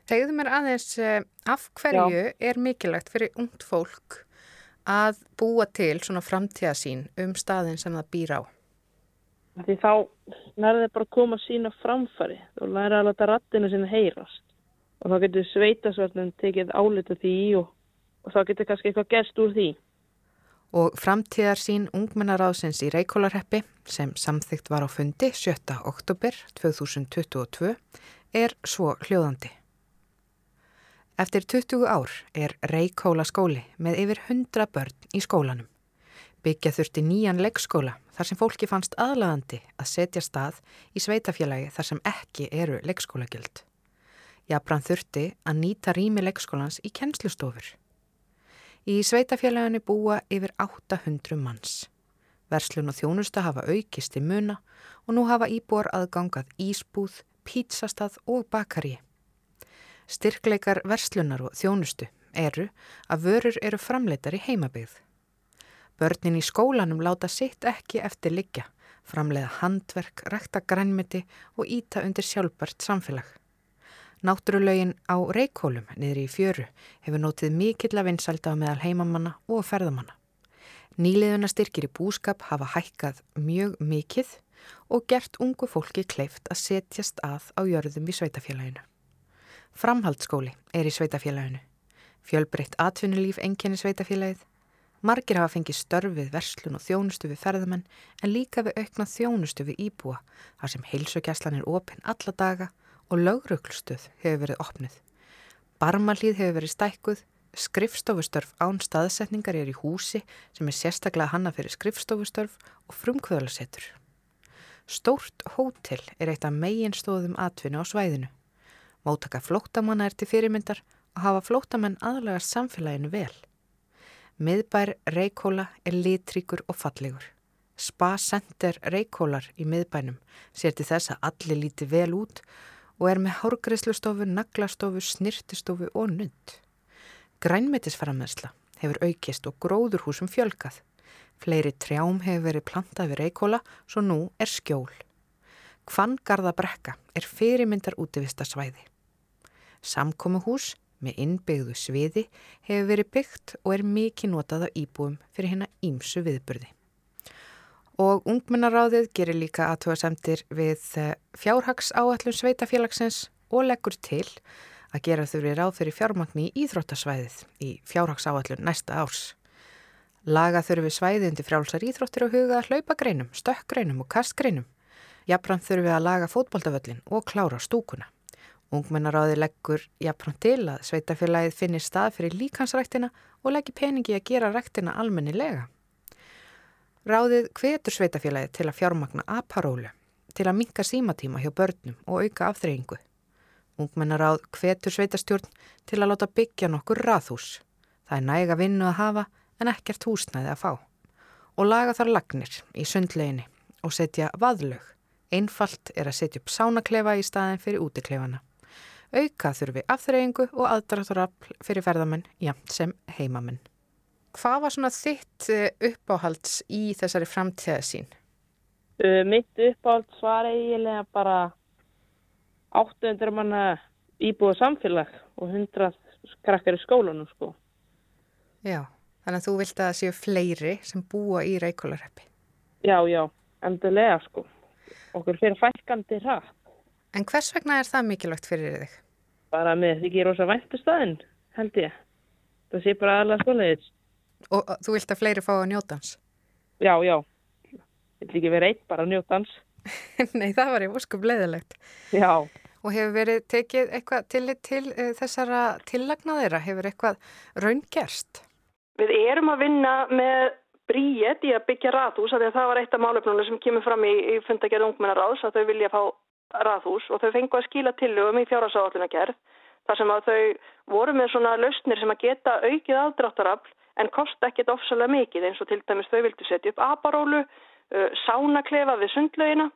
Segðu 0.10 0.36
mér 0.36 0.50
aðeins 0.58 0.90
eh, 1.00 1.24
af 1.50 1.70
hverju 1.80 2.26
er 2.36 2.60
mikilvægt 2.60 3.12
fyrir 3.14 3.32
ungt 3.40 3.64
fólk 3.64 4.22
að 4.88 5.22
búa 5.38 5.68
til 5.70 6.00
svona 6.02 6.24
framtíðasín 6.26 7.06
um 7.22 7.36
staðin 7.38 7.80
sem 7.82 7.94
það 7.94 8.10
býr 8.16 8.34
á? 8.38 8.42
Því 9.62 9.76
þá 9.82 9.94
nærði 10.64 10.88
bara 10.94 11.06
að 11.06 11.14
koma 11.18 11.38
sína 11.44 11.70
á 11.70 11.80
framfæri 11.84 12.40
og 12.62 12.72
læra 12.72 13.02
að 13.02 13.10
láta 13.10 13.28
rattinu 13.28 13.70
sinna 13.70 13.90
heyrast. 13.92 14.44
Og 15.02 15.12
þá 15.12 15.18
getur 15.26 15.48
sveitasvörnum 15.52 16.34
tekið 16.42 16.74
álita 16.78 17.18
því 17.20 17.38
og, 17.60 17.72
og 18.24 18.34
þá 18.34 18.42
getur 18.50 18.70
kannski 18.70 18.92
eitthvað 18.92 19.12
gerst 19.12 19.42
úr 19.42 19.56
því. 19.56 19.70
Og 20.72 20.96
framtíðarsín 20.96 21.90
ungmennaráðsins 21.92 22.80
í 22.86 22.92
Reykjólarheppi 22.94 23.66
sem 23.84 24.14
samþygt 24.16 24.72
var 24.72 24.86
á 24.88 24.90
fundi 24.90 25.34
7. 25.36 25.58
oktober 25.84 26.38
2022 26.62 27.76
er 28.32 28.56
svo 28.64 28.96
hljóðandi. 29.04 29.52
Eftir 31.22 31.44
20 31.46 31.86
ár 31.86 32.10
er 32.34 32.56
Reykjóla 32.66 33.22
skóli 33.30 33.60
með 33.78 34.00
yfir 34.02 34.20
100 34.26 34.64
börn 34.74 35.10
í 35.14 35.20
skólanum. 35.22 35.68
Byggja 36.42 36.72
þurfti 36.74 37.04
nýjan 37.06 37.42
leikskóla 37.46 37.92
þar 38.16 38.28
sem 38.30 38.40
fólki 38.40 38.66
fannst 38.66 38.96
aðlaðandi 38.98 39.60
að 39.78 39.90
setja 39.92 40.24
stað 40.26 40.58
í 40.98 41.04
sveitafélagi 41.06 41.68
þar 41.76 41.88
sem 41.90 42.00
ekki 42.10 42.48
eru 42.64 42.80
leikskólagjöld. 42.90 43.62
Jafnbrann 44.50 44.88
þurfti 44.88 45.28
að 45.46 45.60
nýta 45.60 45.94
rými 45.94 46.26
leikskólans 46.26 46.80
í 46.82 46.90
kennslustofur. 46.90 47.70
Í 48.90 48.98
sveitafélaginu 49.06 49.84
búa 49.86 50.24
yfir 50.34 50.56
800 50.58 51.38
manns. 51.38 51.84
Verslun 52.50 52.90
og 52.90 52.98
þjónusta 52.98 53.46
hafa 53.46 53.68
aukist 53.70 54.18
í 54.18 54.26
muna 54.26 54.58
og 55.06 55.14
nú 55.20 55.30
hafa 55.30 55.54
íbúar 55.54 55.94
aðgangað 55.94 56.50
ísbúð, 56.58 57.22
pítsastað 57.46 58.18
og 58.26 58.50
bakari. 58.50 58.98
Styrkleikar 60.12 60.82
verslunar 60.84 61.46
og 61.48 61.54
þjónustu 61.56 62.10
eru 62.36 62.68
að 63.08 63.24
vörur 63.28 63.58
eru 63.64 63.80
framleitar 63.80 64.36
í 64.36 64.42
heimabygð. 64.44 64.98
Börnin 66.00 66.40
í 66.40 66.44
skólanum 66.44 67.04
láta 67.06 67.30
sitt 67.32 67.64
ekki 67.68 68.02
eftir 68.04 68.34
liggja, 68.36 68.66
framleiða 69.08 69.52
handverk, 69.62 70.26
rekta 70.34 70.64
grænmiti 70.68 71.24
og 71.56 71.70
íta 71.70 72.04
undir 72.04 72.28
sjálfbært 72.28 72.84
samfélag. 72.84 73.28
Náttúrulegin 74.22 74.94
á 75.10 75.18
reikólum 75.34 75.88
niður 75.96 76.22
í 76.22 76.28
fjöru 76.30 76.68
hefur 77.08 77.24
nótið 77.24 77.56
mikill 77.58 77.96
að 77.98 78.12
vinsalda 78.12 78.54
meðal 78.60 78.84
heimamanna 78.84 79.34
og 79.48 79.64
ferðamanna. 79.66 80.18
Nýliðuna 81.02 81.48
styrkir 81.50 81.88
í 81.88 81.94
búskap 81.98 82.44
hafa 82.52 82.68
hækkað 82.76 83.24
mjög 83.40 83.80
mikill 83.80 84.28
og 84.92 85.08
gert 85.08 85.40
ungu 85.40 85.72
fólki 85.72 86.04
kleift 86.04 86.52
að 86.52 86.66
setjast 86.68 87.24
að 87.26 87.50
á 87.58 87.62
jörðum 87.64 88.12
í 88.12 88.18
sveitafélaginu. 88.20 88.91
Framhaldsskóli 89.72 90.52
er 90.74 90.86
í 90.86 90.92
sveitafélaginu. 90.94 91.60
Fjölbreytt 92.28 92.76
atvinnulíf 92.78 93.40
enginni 93.42 93.80
sveitafélagið. 93.80 94.44
Margir 95.02 95.40
hafa 95.42 95.56
fengið 95.56 95.78
störfið 95.80 96.28
verslun 96.34 96.78
og 96.78 96.84
þjónustu 96.86 97.32
við 97.32 97.40
ferðamenn 97.42 97.86
en 98.22 98.30
líka 98.30 98.62
við 98.68 98.78
aukna 98.78 99.08
þjónustu 99.10 99.66
við 99.66 99.80
íbúa 99.88 100.20
þar 100.62 100.74
sem 100.74 100.84
heilsugjastlan 100.92 101.58
er 101.58 101.70
opinn 101.70 102.04
alla 102.06 102.34
daga 102.38 102.68
og 103.10 103.24
lögruglustuð 103.24 104.06
hefur 104.22 104.44
verið 104.44 104.62
opnið. 104.62 105.00
Barmalíð 105.82 106.38
hefur 106.38 106.58
verið 106.60 106.74
stækkuð, 106.76 107.24
skrifstofustörf 107.58 108.52
án 108.62 108.78
staðsetningar 108.86 109.58
er 109.58 109.72
í 109.72 109.80
húsi 109.80 110.22
sem 110.54 110.70
er 110.70 110.78
sérstaklega 110.78 111.34
hanna 111.34 111.56
fyrir 111.56 111.74
skrifstofustörf 111.74 112.60
og 112.86 113.00
frumkvöðlasettur. 113.00 113.88
Stórt 114.86 115.42
hótel 115.56 116.04
er 116.20 116.30
eitt 116.30 116.46
af 116.46 116.54
meginstóðum 116.54 117.34
atvinnu 117.42 117.82
á 117.82 117.86
svæðinu. 117.88 118.30
Mótaka 119.08 119.42
flóttamanna 119.42 120.06
er 120.06 120.16
til 120.16 120.30
fyrirmyndar 120.30 120.82
og 121.16 121.24
hafa 121.26 121.42
flóttamenn 121.48 121.98
aðlagast 122.06 122.54
samfélaginu 122.54 123.10
vel. 123.14 123.34
Miðbær 124.42 124.96
Reykjóla 125.10 125.68
er 125.86 125.96
litríkur 125.98 126.64
og 126.68 126.78
fallegur. 126.78 127.24
Spa 127.78 128.14
Center 128.22 128.78
Reykjólar 128.94 129.48
í 129.58 129.66
miðbænum 129.66 130.20
sér 130.54 130.76
til 130.78 130.86
þess 130.86 131.14
að 131.16 131.28
allir 131.32 131.60
líti 131.64 131.88
vel 131.90 132.14
út 132.14 132.44
og 133.02 133.08
er 133.10 133.22
með 133.22 133.40
hárgreislustofu, 133.42 134.28
naglastofu, 134.30 135.02
snirtistofu 135.02 135.90
og 135.98 136.14
nudd. 136.14 136.58
Grænmetisframmersla 137.42 138.52
hefur 138.84 139.02
aukist 139.02 139.50
og 139.50 139.58
gróðurhúsum 139.66 140.30
fjölkað. 140.30 140.78
Fleiri 141.42 141.74
trjám 141.74 142.22
hefur 142.22 142.46
verið 142.52 142.68
plantað 142.70 143.10
við 143.14 143.22
Reykjóla 143.24 143.64
svo 143.90 144.06
nú 144.06 144.20
er 144.38 144.50
skjól. 144.50 144.94
Kvanngarðabrekka 145.90 146.94
er 147.18 147.26
fyrirmyndar 147.26 147.98
útivistasvæði. 147.98 148.91
Samkomuhús 149.82 150.76
með 151.02 151.18
innbyggðu 151.26 151.76
sviði 151.78 152.26
hefur 152.68 152.90
verið 152.92 153.12
byggt 153.18 153.56
og 153.64 153.74
er 153.76 153.84
mikið 153.86 154.34
notað 154.36 154.68
af 154.68 154.78
íbúum 154.78 155.18
fyrir 155.34 155.54
hérna 155.56 155.70
ímsu 155.86 156.24
viðburði. 156.26 156.70
Og 158.02 158.26
ungmennaráðið 158.30 159.12
gerir 159.18 159.38
líka 159.38 159.70
aðtöðasemtir 159.74 160.46
við 160.50 160.86
fjárhags 161.38 161.92
áallum 161.94 162.34
sveitafélagsins 162.34 163.28
og 163.52 163.68
leggur 163.68 163.98
til 164.02 164.26
að 164.92 165.04
gera 165.08 165.28
þurfi 165.30 165.54
ráð 165.58 165.76
fyrir 165.78 165.96
fjármagni 165.96 166.48
í 166.50 166.66
Íþróttasvæðið 166.66 167.38
í 167.64 167.70
fjárhags 167.88 168.28
áallum 168.28 168.66
næsta 168.66 169.02
árs. 169.04 169.36
Laga 170.26 170.62
þurfi 170.62 170.92
svæði 170.94 171.32
undir 171.32 171.48
frjálsar 171.48 171.82
íþróttir 171.82 172.28
og 172.28 172.36
huga 172.36 172.62
hlaupagreinum, 172.68 173.32
stökkgreinum 173.34 174.04
og 174.04 174.10
kastgreinum. 174.14 174.68
Jafnframt 175.30 175.66
þurfi 175.66 175.90
að 175.90 176.06
laga 176.06 176.28
fótboltavöllin 176.30 177.02
og 177.10 177.26
klára 177.26 177.58
stúkuna. 177.62 178.10
Ungmennaráði 178.72 179.36
leggur 179.36 179.82
jafnfram 180.00 180.36
til 180.40 180.62
að 180.72 180.84
sveitafélagið 180.88 181.56
finnir 181.58 181.84
stað 181.84 182.14
fyrir 182.16 182.36
líkansræktina 182.40 183.10
og 183.44 183.52
leggi 183.52 183.74
peningi 183.76 184.16
að 184.16 184.28
gera 184.30 184.52
ræktina 184.54 184.94
almennilega. 185.02 185.66
Ráðið 187.04 187.50
hvetur 187.58 187.98
sveitafélagið 187.98 188.54
til 188.56 188.68
að 188.70 188.78
fjármagna 188.78 189.26
aparólu, 189.28 189.90
til 190.32 190.46
að 190.48 190.56
minka 190.62 190.86
símatíma 190.88 191.42
hjá 191.44 191.52
börnum 191.52 191.98
og 192.06 192.24
auka 192.24 192.48
afþreyingu. 192.48 193.00
Ungmennaráð 193.82 194.40
hvetur 194.56 194.96
sveitastjórn 194.96 195.50
til 195.90 196.00
að 196.00 196.14
láta 196.14 196.30
byggja 196.32 196.70
nokkur 196.72 197.02
raðhús. 197.04 197.58
Það 198.08 198.18
er 198.22 198.28
næga 198.30 198.58
vinnu 198.60 198.88
að 198.88 199.00
hafa 199.02 199.26
en 199.60 199.72
ekkert 199.72 200.08
húsnæði 200.08 200.54
að 200.54 200.62
fá. 200.62 200.72
Og 201.60 201.68
laga 201.68 201.98
þar 201.98 202.14
lagnir 202.16 202.62
í 202.72 202.86
sundleginni 202.88 203.44
og 203.84 203.92
setja 203.98 204.30
vaðlög. 204.40 204.86
Einfalt 205.32 205.92
er 205.96 206.08
að 206.08 206.18
setja 206.22 206.40
upp 206.40 206.52
sánaklefa 206.54 207.18
í 207.20 207.26
staðin 207.26 207.60
fyrir 207.60 207.84
útiklefana. 207.84 208.40
Auka 209.12 209.52
þurfi 209.52 209.84
afþreyingu 209.92 210.48
og 210.54 210.68
aðdrátturafl 210.70 211.56
fyrir 211.66 211.84
ferðamenn, 211.84 212.24
jamt 212.40 212.72
sem 212.72 212.94
heimamenn. 213.18 213.60
Hvað 214.38 214.62
var 214.64 214.72
svona 214.72 214.92
þitt 214.96 215.50
uppáhalds 215.92 216.62
í 216.72 216.94
þessari 216.96 217.28
framtíðasín? 217.28 218.08
Uh, 219.02 219.26
mitt 219.28 219.60
uppáhalds 219.60 220.22
var 220.24 220.48
eiginlega 220.48 221.04
bara 221.12 221.38
800 222.72 223.34
manna 223.36 223.64
íbúið 224.22 224.62
samfélag 224.62 225.12
og 225.42 225.50
100 225.50 225.92
krakkar 226.46 226.78
í 226.78 226.82
skólanum 226.86 227.28
sko. 227.34 227.52
Já, 228.64 228.86
þannig 229.26 229.42
að 229.42 229.48
þú 229.48 229.58
vilt 229.60 229.80
að 229.80 229.88
það 229.90 230.00
séu 230.00 230.16
fleiri 230.16 230.74
sem 230.86 231.04
búa 231.12 231.44
í 231.44 231.58
Reykjólarheppi. 231.60 232.28
Já, 232.86 232.98
já, 233.10 233.26
endilega 233.66 234.20
sko. 234.28 234.46
Okkur 235.18 235.40
fyrir 235.42 235.60
fælkandi 235.60 236.22
rætt. 236.24 236.56
En 237.18 237.26
hvers 237.28 237.52
vegna 237.56 237.80
er 237.82 237.90
það 237.90 238.08
mikilvægt 238.08 238.48
fyrir 238.48 238.78
þig? 238.84 238.94
Bara 239.52 239.76
með 239.76 240.00
því 240.00 240.10
ekki 240.12 240.24
rosa 240.28 240.48
væntu 240.48 240.80
staðin, 240.80 241.18
held 241.58 241.82
ég. 241.82 241.98
það 242.72 242.86
sé 242.86 242.94
bara 243.00 243.18
aðalega 243.20 243.44
svoleiðis. 243.44 243.90
Og 244.56 244.72
þú 244.86 244.96
vilt 244.96 245.12
að 245.12 245.20
fleiri 245.20 245.44
fá 245.44 245.54
að 245.58 245.68
njóta 245.74 245.98
hans? 246.00 246.16
Já, 246.82 246.96
já, 247.06 247.18
ég 247.72 248.32
vil 248.32 248.40
ekki 248.40 248.54
vera 248.54 248.72
einn 248.72 248.82
bara 248.88 249.04
að 249.04 249.12
njóta 249.12 249.38
hans. 249.38 249.52
Nei, 250.40 250.52
það 250.56 250.72
var 250.72 250.86
ég 250.86 250.96
óskup 250.96 251.28
leiðilegt. 251.28 251.76
Já, 252.16 252.32
Og 252.82 252.96
hefur 252.96 253.12
verið 253.14 253.44
tekið 253.54 253.92
eitthvað 253.94 254.24
tillit 254.34 254.62
til 254.66 254.86
uh, 254.90 255.12
þessara 255.18 255.60
tillagnaðira? 255.86 256.62
Hefur 256.66 256.88
eitthvað 256.90 257.20
raungerst? 257.62 258.42
Við 258.98 259.14
erum 259.20 259.52
að 259.54 259.62
vinna 259.62 259.92
með 260.10 260.56
bríet 260.90 261.46
í 261.46 261.54
að 261.54 261.68
byggja 261.68 261.92
rathús, 261.94 262.34
af 262.34 262.42
því 262.42 262.48
að 262.50 262.56
það 262.58 262.70
var 262.72 262.80
eitt 262.82 262.96
af 262.98 263.04
málefnunum 263.04 263.48
sem 263.48 263.60
kemur 263.62 263.86
fram 263.86 264.02
í, 264.06 264.14
í 264.34 264.40
fundagerð 264.48 264.88
ungmennaráðs 264.90 265.46
að 265.46 265.60
þau 265.60 265.68
vilja 265.70 265.92
fá 265.94 266.02
rathús 266.68 267.08
og 267.10 267.22
þau 267.22 267.32
fengu 267.36 267.58
að 267.58 267.68
skila 267.70 267.94
tillögum 268.00 268.42
í 268.42 268.48
fjárhásáallunagerð 268.50 269.38
þar 269.88 270.00
sem 270.00 270.14
að 270.14 270.28
þau 270.30 270.42
voru 270.94 271.14
með 271.18 271.32
svona 271.34 271.58
lausnir 271.60 272.00
sem 272.00 272.14
að 272.14 272.24
geta 272.26 272.58
aukið 272.62 273.00
aðdráttarafl 273.02 273.76
en 274.02 274.10
kosta 274.14 274.50
ekkit 274.50 274.72
ofsalega 274.72 275.12
mikið 275.12 275.48
eins 275.50 275.62
og 275.62 275.70
til 275.70 275.82
dæmis 275.88 276.10
þau 276.12 276.22
vildu 276.26 276.48
setja 276.48 276.74
upp 276.74 276.82
aparólu, 276.86 277.44
uh, 277.44 278.10
sánaklefa 278.26 278.98
við 279.02 279.14
sundlaugina 279.16 279.68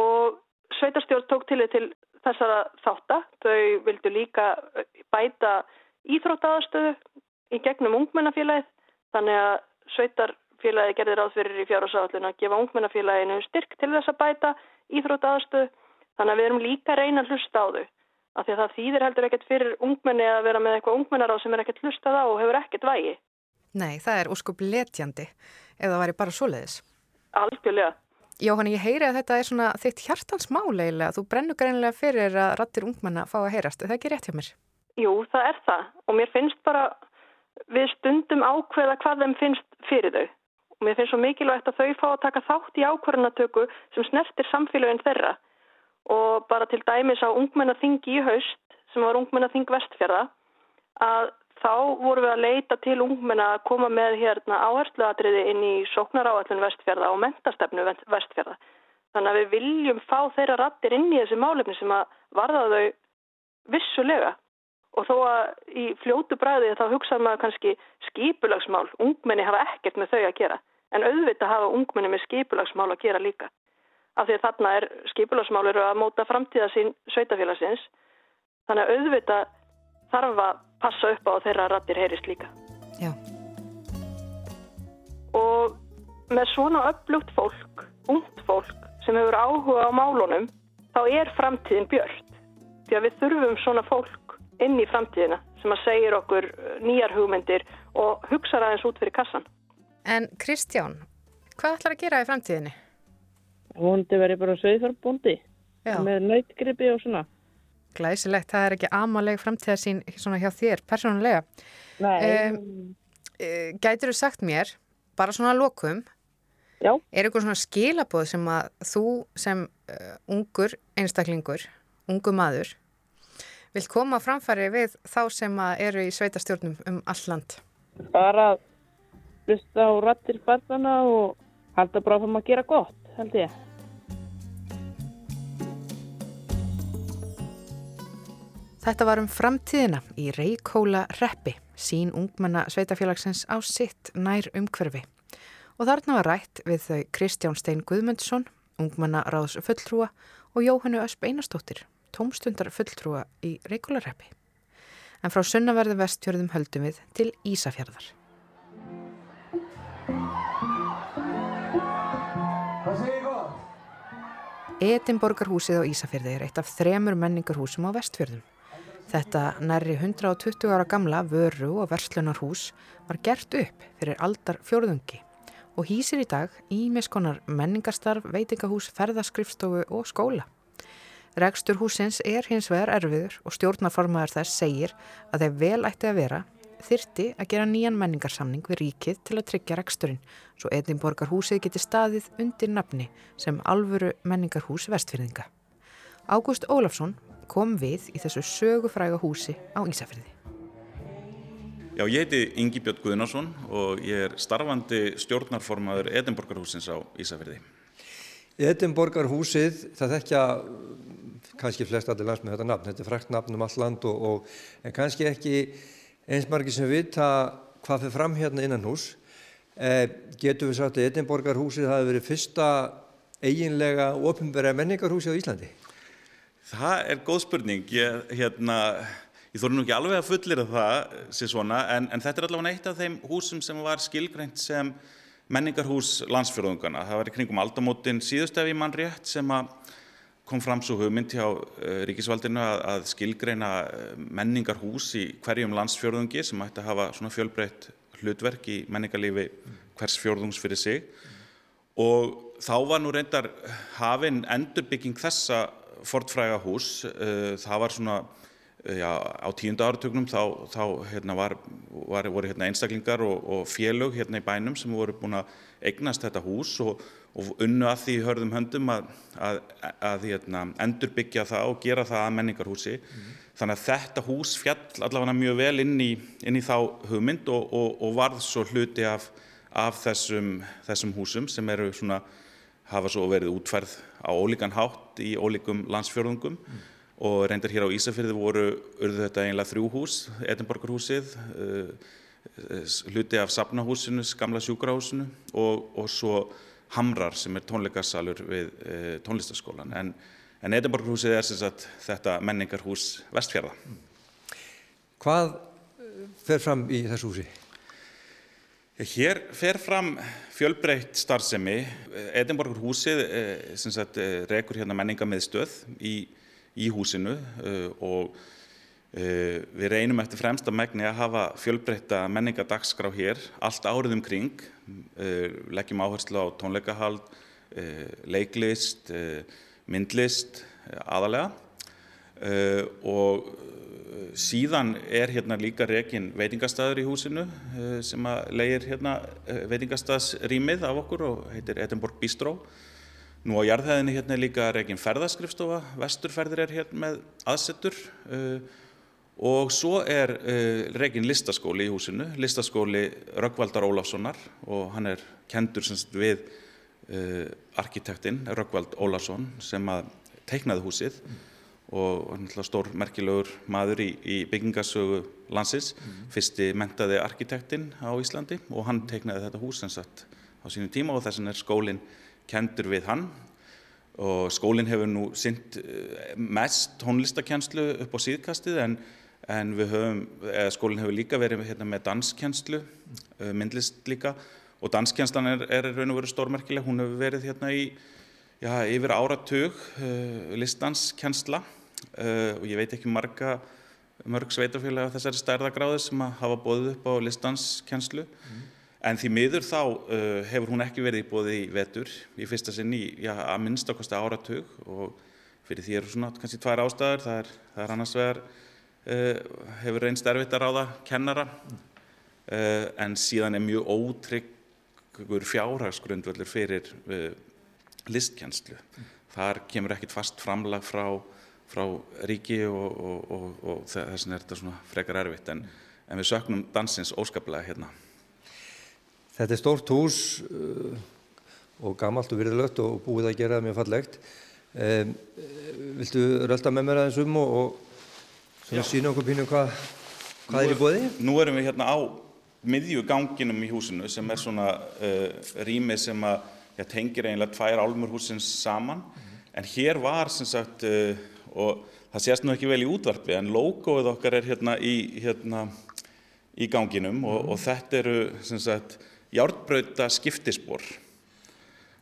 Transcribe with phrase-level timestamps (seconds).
[0.00, 0.38] og
[0.78, 1.88] sveitarstjórn tók til til
[2.22, 3.22] þessara þátta.
[3.42, 5.62] Þau vildu líka uh, bæta
[6.04, 6.94] íþróttaðastöðu
[7.52, 8.68] í gegnum ungmennafélagið
[9.14, 9.56] þannig að
[9.96, 14.54] sveitarfélagið gerði ráð fyrir í fjárhásáallun að gefa ungmennafélaginu styrk til þess að bæta
[14.92, 15.70] íþróttaðastöðu
[16.18, 17.84] þannig að við erum líka að reyna að hlusta á þau
[18.32, 21.54] af því að það þýðir heldur ekkert fyrir ungmenni að vera með eitthvað ungmennaráð sem
[21.54, 23.12] er ekkert hlustað á og hefur ekkert vægi.
[23.76, 26.78] Nei, það er óskup letjandi ef það væri bara svoleiðis.
[27.42, 27.92] Algjörlega.
[28.42, 31.12] Jóhann, ég heyri að þetta er svona þitt hjartans máleilega.
[31.14, 33.84] Þú brennur greinilega fyrir að rattir ungmenna fá að heyrast.
[33.84, 34.50] Er það ekki rétt hjá mér?
[35.00, 36.82] Jú, það er það og mér finnst bara
[37.72, 40.26] við stundum ákveða hvað þeim finnst fyrir þau.
[40.72, 44.48] Og mér finnst svo mikilvægt að þau fá að taka þátt í ákvarðanatöku sem snertir
[44.50, 45.36] samfélagin þeirra
[46.10, 48.58] og bara til dæmis á ungmennaþingi í haust
[48.92, 50.26] sem var ungmennaþing vestfjörða
[51.06, 51.30] að
[51.62, 56.62] þá vorum við að leita til ungmenna að koma með hérna áhersluatriði inn í sóknaráallun
[56.64, 58.56] vestfjörða og mentastefnu vestfjörða.
[59.12, 62.92] Þannig að við viljum fá þeirra rattir inn í þessi málefni sem að varða þau
[63.76, 64.34] vissulega.
[64.98, 67.76] Og þó að í fljótu bræði þá hugsaðum maður kannski
[68.10, 70.58] skipulagsmál, ungmenni hafa ekkert með þau að gera.
[70.92, 73.48] En auðvitað hafa ungmenni með skipulagsmál að gera líka
[74.16, 77.82] af því að þarna er skipulagsmálur að móta framtíða sín sveitafélagsins.
[78.68, 79.52] Þannig að auðvitað
[80.12, 82.50] þarf að passa upp á þeirra rattir heyrist líka.
[83.00, 83.12] Já.
[85.36, 85.78] Og
[86.32, 90.50] með svona upplugt fólk, ungt fólk sem hefur áhuga á málunum,
[90.92, 92.28] þá er framtíðin björnt.
[92.88, 96.48] Því að við þurfum svona fólk inn í framtíðina sem að segja okkur
[96.84, 97.64] nýjar hugmyndir
[97.98, 99.46] og hugsa aðeins út fyrir kassan.
[100.04, 100.98] En Kristján,
[101.56, 102.74] hvað ætlar að gera í framtíðinni?
[103.78, 105.36] Vondi verið bara sveiðfarbúndi
[106.06, 107.22] með nautgripi og svona.
[107.96, 111.42] Glæsilegt, það er ekki amaleg framtíðarsýn svona hjá þér, persónulega.
[112.00, 112.18] Nei.
[112.48, 112.94] Um,
[113.82, 114.70] gætir þú sagt mér,
[115.18, 116.02] bara svona að lokum,
[116.82, 116.94] Já.
[117.12, 119.04] er eitthvað svona skilabóð sem að þú
[119.38, 121.66] sem uh, ungur einstaklingur,
[122.10, 122.72] ungu maður,
[123.76, 127.58] vilt koma að framfæri við þá sem að eru í sveitastjórnum um all land?
[128.12, 128.48] Bara
[129.46, 131.36] hlusta á rattir barnana og
[131.76, 133.60] halda bara áfram að gera gott, held ég.
[138.82, 145.04] Þetta var um framtíðina í Reykjóla reppi, sín ungmenna sveitafélagsins á sitt nær umhverfi.
[145.78, 148.48] Og þarna var rætt við þau Kristján Stein Guðmundsson,
[148.82, 150.08] ungmenna ráðs fulltrúa
[150.54, 154.26] og Jóhannu Ösp Einarstóttir, tómstundar fulltrúa í Reykjóla reppi.
[155.22, 158.10] En frá sunnaverðu vestjörðum höldum við til Ísafjörðar.
[164.82, 168.40] Edinborgarhúsið á Ísafjörði er eitt af þremur menningarhúsum á vestfjörðum.
[169.12, 172.72] Þetta nærri 120 ára gamla vöru og verslunarhús
[173.06, 175.20] var gert upp fyrir aldar fjörðungi
[175.78, 180.48] og hýsir í dag ímiskonar menningarstarf, veitingahús, ferðaskrifstofu og skóla.
[181.38, 184.96] Rekstur húsins er hins vegar erfiður og stjórnarformaður þess segir
[185.30, 186.42] að þeir vel ætti að vera
[186.86, 190.20] þyrti að gera nýjan menningarsamning við ríkið til að tryggja reksturinn
[190.60, 193.08] svo Edinborgarhúsið geti staðið undir nafni
[193.40, 195.48] sem alvöru menningarhús vestfyrðinga.
[196.28, 197.16] Ágúst Ólafsson
[197.50, 200.30] kom við í þessu sögufræga húsi á Ísafjörði.
[201.92, 207.58] Já, ég heiti Ingi Björn Guðnarsson og ég er starfandi stjórnarformaður Edinborgarhúsins á Ísafjörði.
[208.62, 210.42] Edinborgarhúsið, það þekkja
[211.60, 214.24] kannski flest allir lands með þetta nafn, þetta er frækt nafn um all land og,
[214.28, 215.56] og en kannski ekki
[216.32, 217.26] eins margir sem vita
[217.84, 219.12] hvað fyrir fram hérna innan hús.
[219.76, 220.06] Eh,
[220.40, 222.68] getur við sagt að Edinborgarhúsið hafi verið fyrsta
[223.42, 225.68] eiginlega ofinverða menningarhúsi á Íslandi?
[226.72, 227.84] Það er góð spurning.
[227.92, 228.76] Ég, hérna,
[229.52, 232.76] ég þóru nú ekki alveg að fullir það sé svona, en, en þetta er allavega
[232.76, 234.92] eitt af þeim húsum sem var skilgreint sem
[235.52, 237.04] menningarhús landsfjörðungana.
[237.08, 239.72] Það var í kringum aldamótin síðustefi mann rétt sem að
[240.48, 243.72] kom fram svo hugmynd hjá uh, ríkisvaldinu að, að skilgreina
[244.18, 247.90] menningarhús í hverjum landsfjörðungi sem ætti að hafa svona fjölbreytt
[248.20, 249.48] hlutverk í menningarlífi
[249.98, 251.04] hvers fjörðungs fyrir sig
[252.00, 253.50] og þá var nú reyndar
[253.98, 255.66] hafinn endurbygging þessa
[256.06, 257.02] fortfræga hús.
[257.06, 258.16] Uh, það var svona
[258.84, 261.54] já, á tíunda áratögnum þá, þá hérna, var,
[261.90, 265.52] var, voru hérna, einstaklingar og, og félög hérna í bænum sem voru búin að
[265.86, 267.02] eignast þetta hús og,
[267.38, 269.06] og unnu að því hörðum höndum að,
[269.38, 269.62] að,
[270.10, 272.98] að hérna, endurbyggja það og gera það að menningarhúsi.
[272.98, 273.32] Mm.
[273.62, 276.12] Þannig að þetta hús fjall allavega mjög vel inn í,
[276.42, 276.76] inn í þá
[277.10, 279.30] hugmynd og, og varð svo hluti af,
[279.70, 280.56] af þessum,
[280.88, 282.22] þessum húsum sem eru svona,
[282.90, 283.94] hafa svo verið útferð
[284.26, 286.58] á ólíkan hátt í ólíkum landsfjörðungum.
[286.58, 286.88] Mm
[287.22, 288.66] og reyndar hér á Ísafjörði voru
[288.98, 292.10] urðu þetta einlega þrjú hús, Edinborgarhúsið, uh,
[293.14, 296.44] hluti af Sapnahúsinu, Gamla sjúkrahúsinu og, og svo
[296.96, 299.94] Hamrar sem er tónleikasalur við uh, tónlistaskólan.
[299.96, 300.12] En,
[300.66, 303.72] en Edinborgarhúsið er sem sagt þetta menningarhús vestfjörða.
[305.22, 305.54] Hvað
[306.42, 307.46] fer fram í þessu húsi?
[309.14, 310.16] Hér fer fram
[310.52, 311.80] fjölbreytt starfsemi.
[312.38, 313.22] Edinborgarhúsið
[314.50, 316.16] rekur hérna menningamæðstöð í
[316.78, 323.40] í húsinu uh, og uh, við reynum eftir fremsta megni að hafa fjölbreytta menningadagsskrá hér
[323.60, 324.62] allt árið um kring,
[325.20, 327.24] uh, leggjum áherslu á tónleikahald,
[328.28, 329.08] leiklist,
[329.88, 330.58] myndlist
[331.08, 331.46] aðalega
[333.08, 333.46] og
[334.36, 337.46] síðan er hérna líka rekin veitingastæður í húsinu
[338.04, 339.14] sem að leir hérna
[339.72, 342.58] veitingastæðsrýmið af okkur og heitir Edinborg Bistró
[343.42, 347.16] Nú á jarðhæðinni hérna er líka reygin ferðaskrifstofa, vesturferðir er hérna með
[347.50, 347.96] aðsettur
[348.30, 348.60] uh,
[349.42, 353.08] og svo er uh, reygin listaskóli í húsinu, listaskóli
[353.42, 354.38] Röggvaldar Ólafssonar
[354.70, 356.44] og hann er kendur semst við
[357.10, 357.50] uh,
[357.82, 360.06] arkitektinn Röggvald Ólafsson sem að
[360.46, 361.42] teiknaði húsið mm.
[361.98, 366.26] og hann er stór merkilegur maður í, í byggingasögu landsins, mm.
[366.30, 370.28] fyrsti mentaði arkitektinn á Íslandi og hann teiknaði þetta hús sem sagt
[370.62, 372.04] á sínum tíma og þessin er skólinn
[372.50, 373.26] kendur við hann
[374.22, 378.96] og skólinn hefur nú synt eh, mest tónlistakenslu upp á síðkastið en,
[379.48, 380.24] en höfum,
[380.74, 382.82] skólinn hefur líka verið hérna, með danskenslu,
[383.40, 384.34] eh, myndlist líka
[384.82, 387.86] og danskenslan er, er raun og verið stórmerkileg, hún hefur verið hérna í
[388.62, 393.56] já, yfir áratug uh, listanskensla uh, og ég veit ekki marga
[394.22, 398.60] mörg sveitafélag af þessari stærðagráði sem hafa bóðið upp á listanskenslu mm.
[399.02, 402.74] En því miður þá uh, hefur hún ekki verið í bóði í vetur í fyrsta
[402.74, 405.16] sinn í já, að minnstakosti áratug og
[405.66, 407.24] fyrir því eru svona kannski tvær ástæður.
[407.24, 409.40] Það er, það er annars vegar uh,
[409.82, 417.32] hefur reynst erfitt að ráða kennara uh, en síðan er mjög ótryggur fjárhagsgrundvöldur fyrir uh,
[418.06, 418.78] listkjenslu.
[419.34, 421.08] Þar kemur ekkit fast framlag frá,
[421.72, 421.84] frá
[422.30, 425.66] ríki og, og, og, og þess vegna er þetta svona frekar erfitt en,
[426.06, 427.90] en við söknum dansins óskaplega hérna.
[429.32, 430.92] Þetta er stórt hús uh,
[431.82, 434.18] og gamalt og virðilegt og búið að gera það mjög fallegt.
[434.72, 435.14] Um,
[435.98, 437.78] viltu rölda með mér aðeins um og,
[438.72, 439.72] og sína okkur pínu hvað,
[440.46, 441.02] hvað er í bóði?
[441.24, 441.96] Nú erum við hérna á
[442.62, 445.28] miðju ganginum í húsinu sem er svona uh,
[445.66, 446.44] rými sem að
[446.78, 449.00] já, tengir eiginlega tvær álmurhúsins saman.
[449.02, 449.38] Mm.
[449.60, 451.16] En hér var sem sagt, uh,
[451.52, 455.66] og það sést nú ekki vel í útvarpi, en logoið okkar er hérna í, hérna,
[456.52, 459.00] í ganginum og, og þetta eru sem sagt
[459.32, 460.84] járnbrauta skiptispor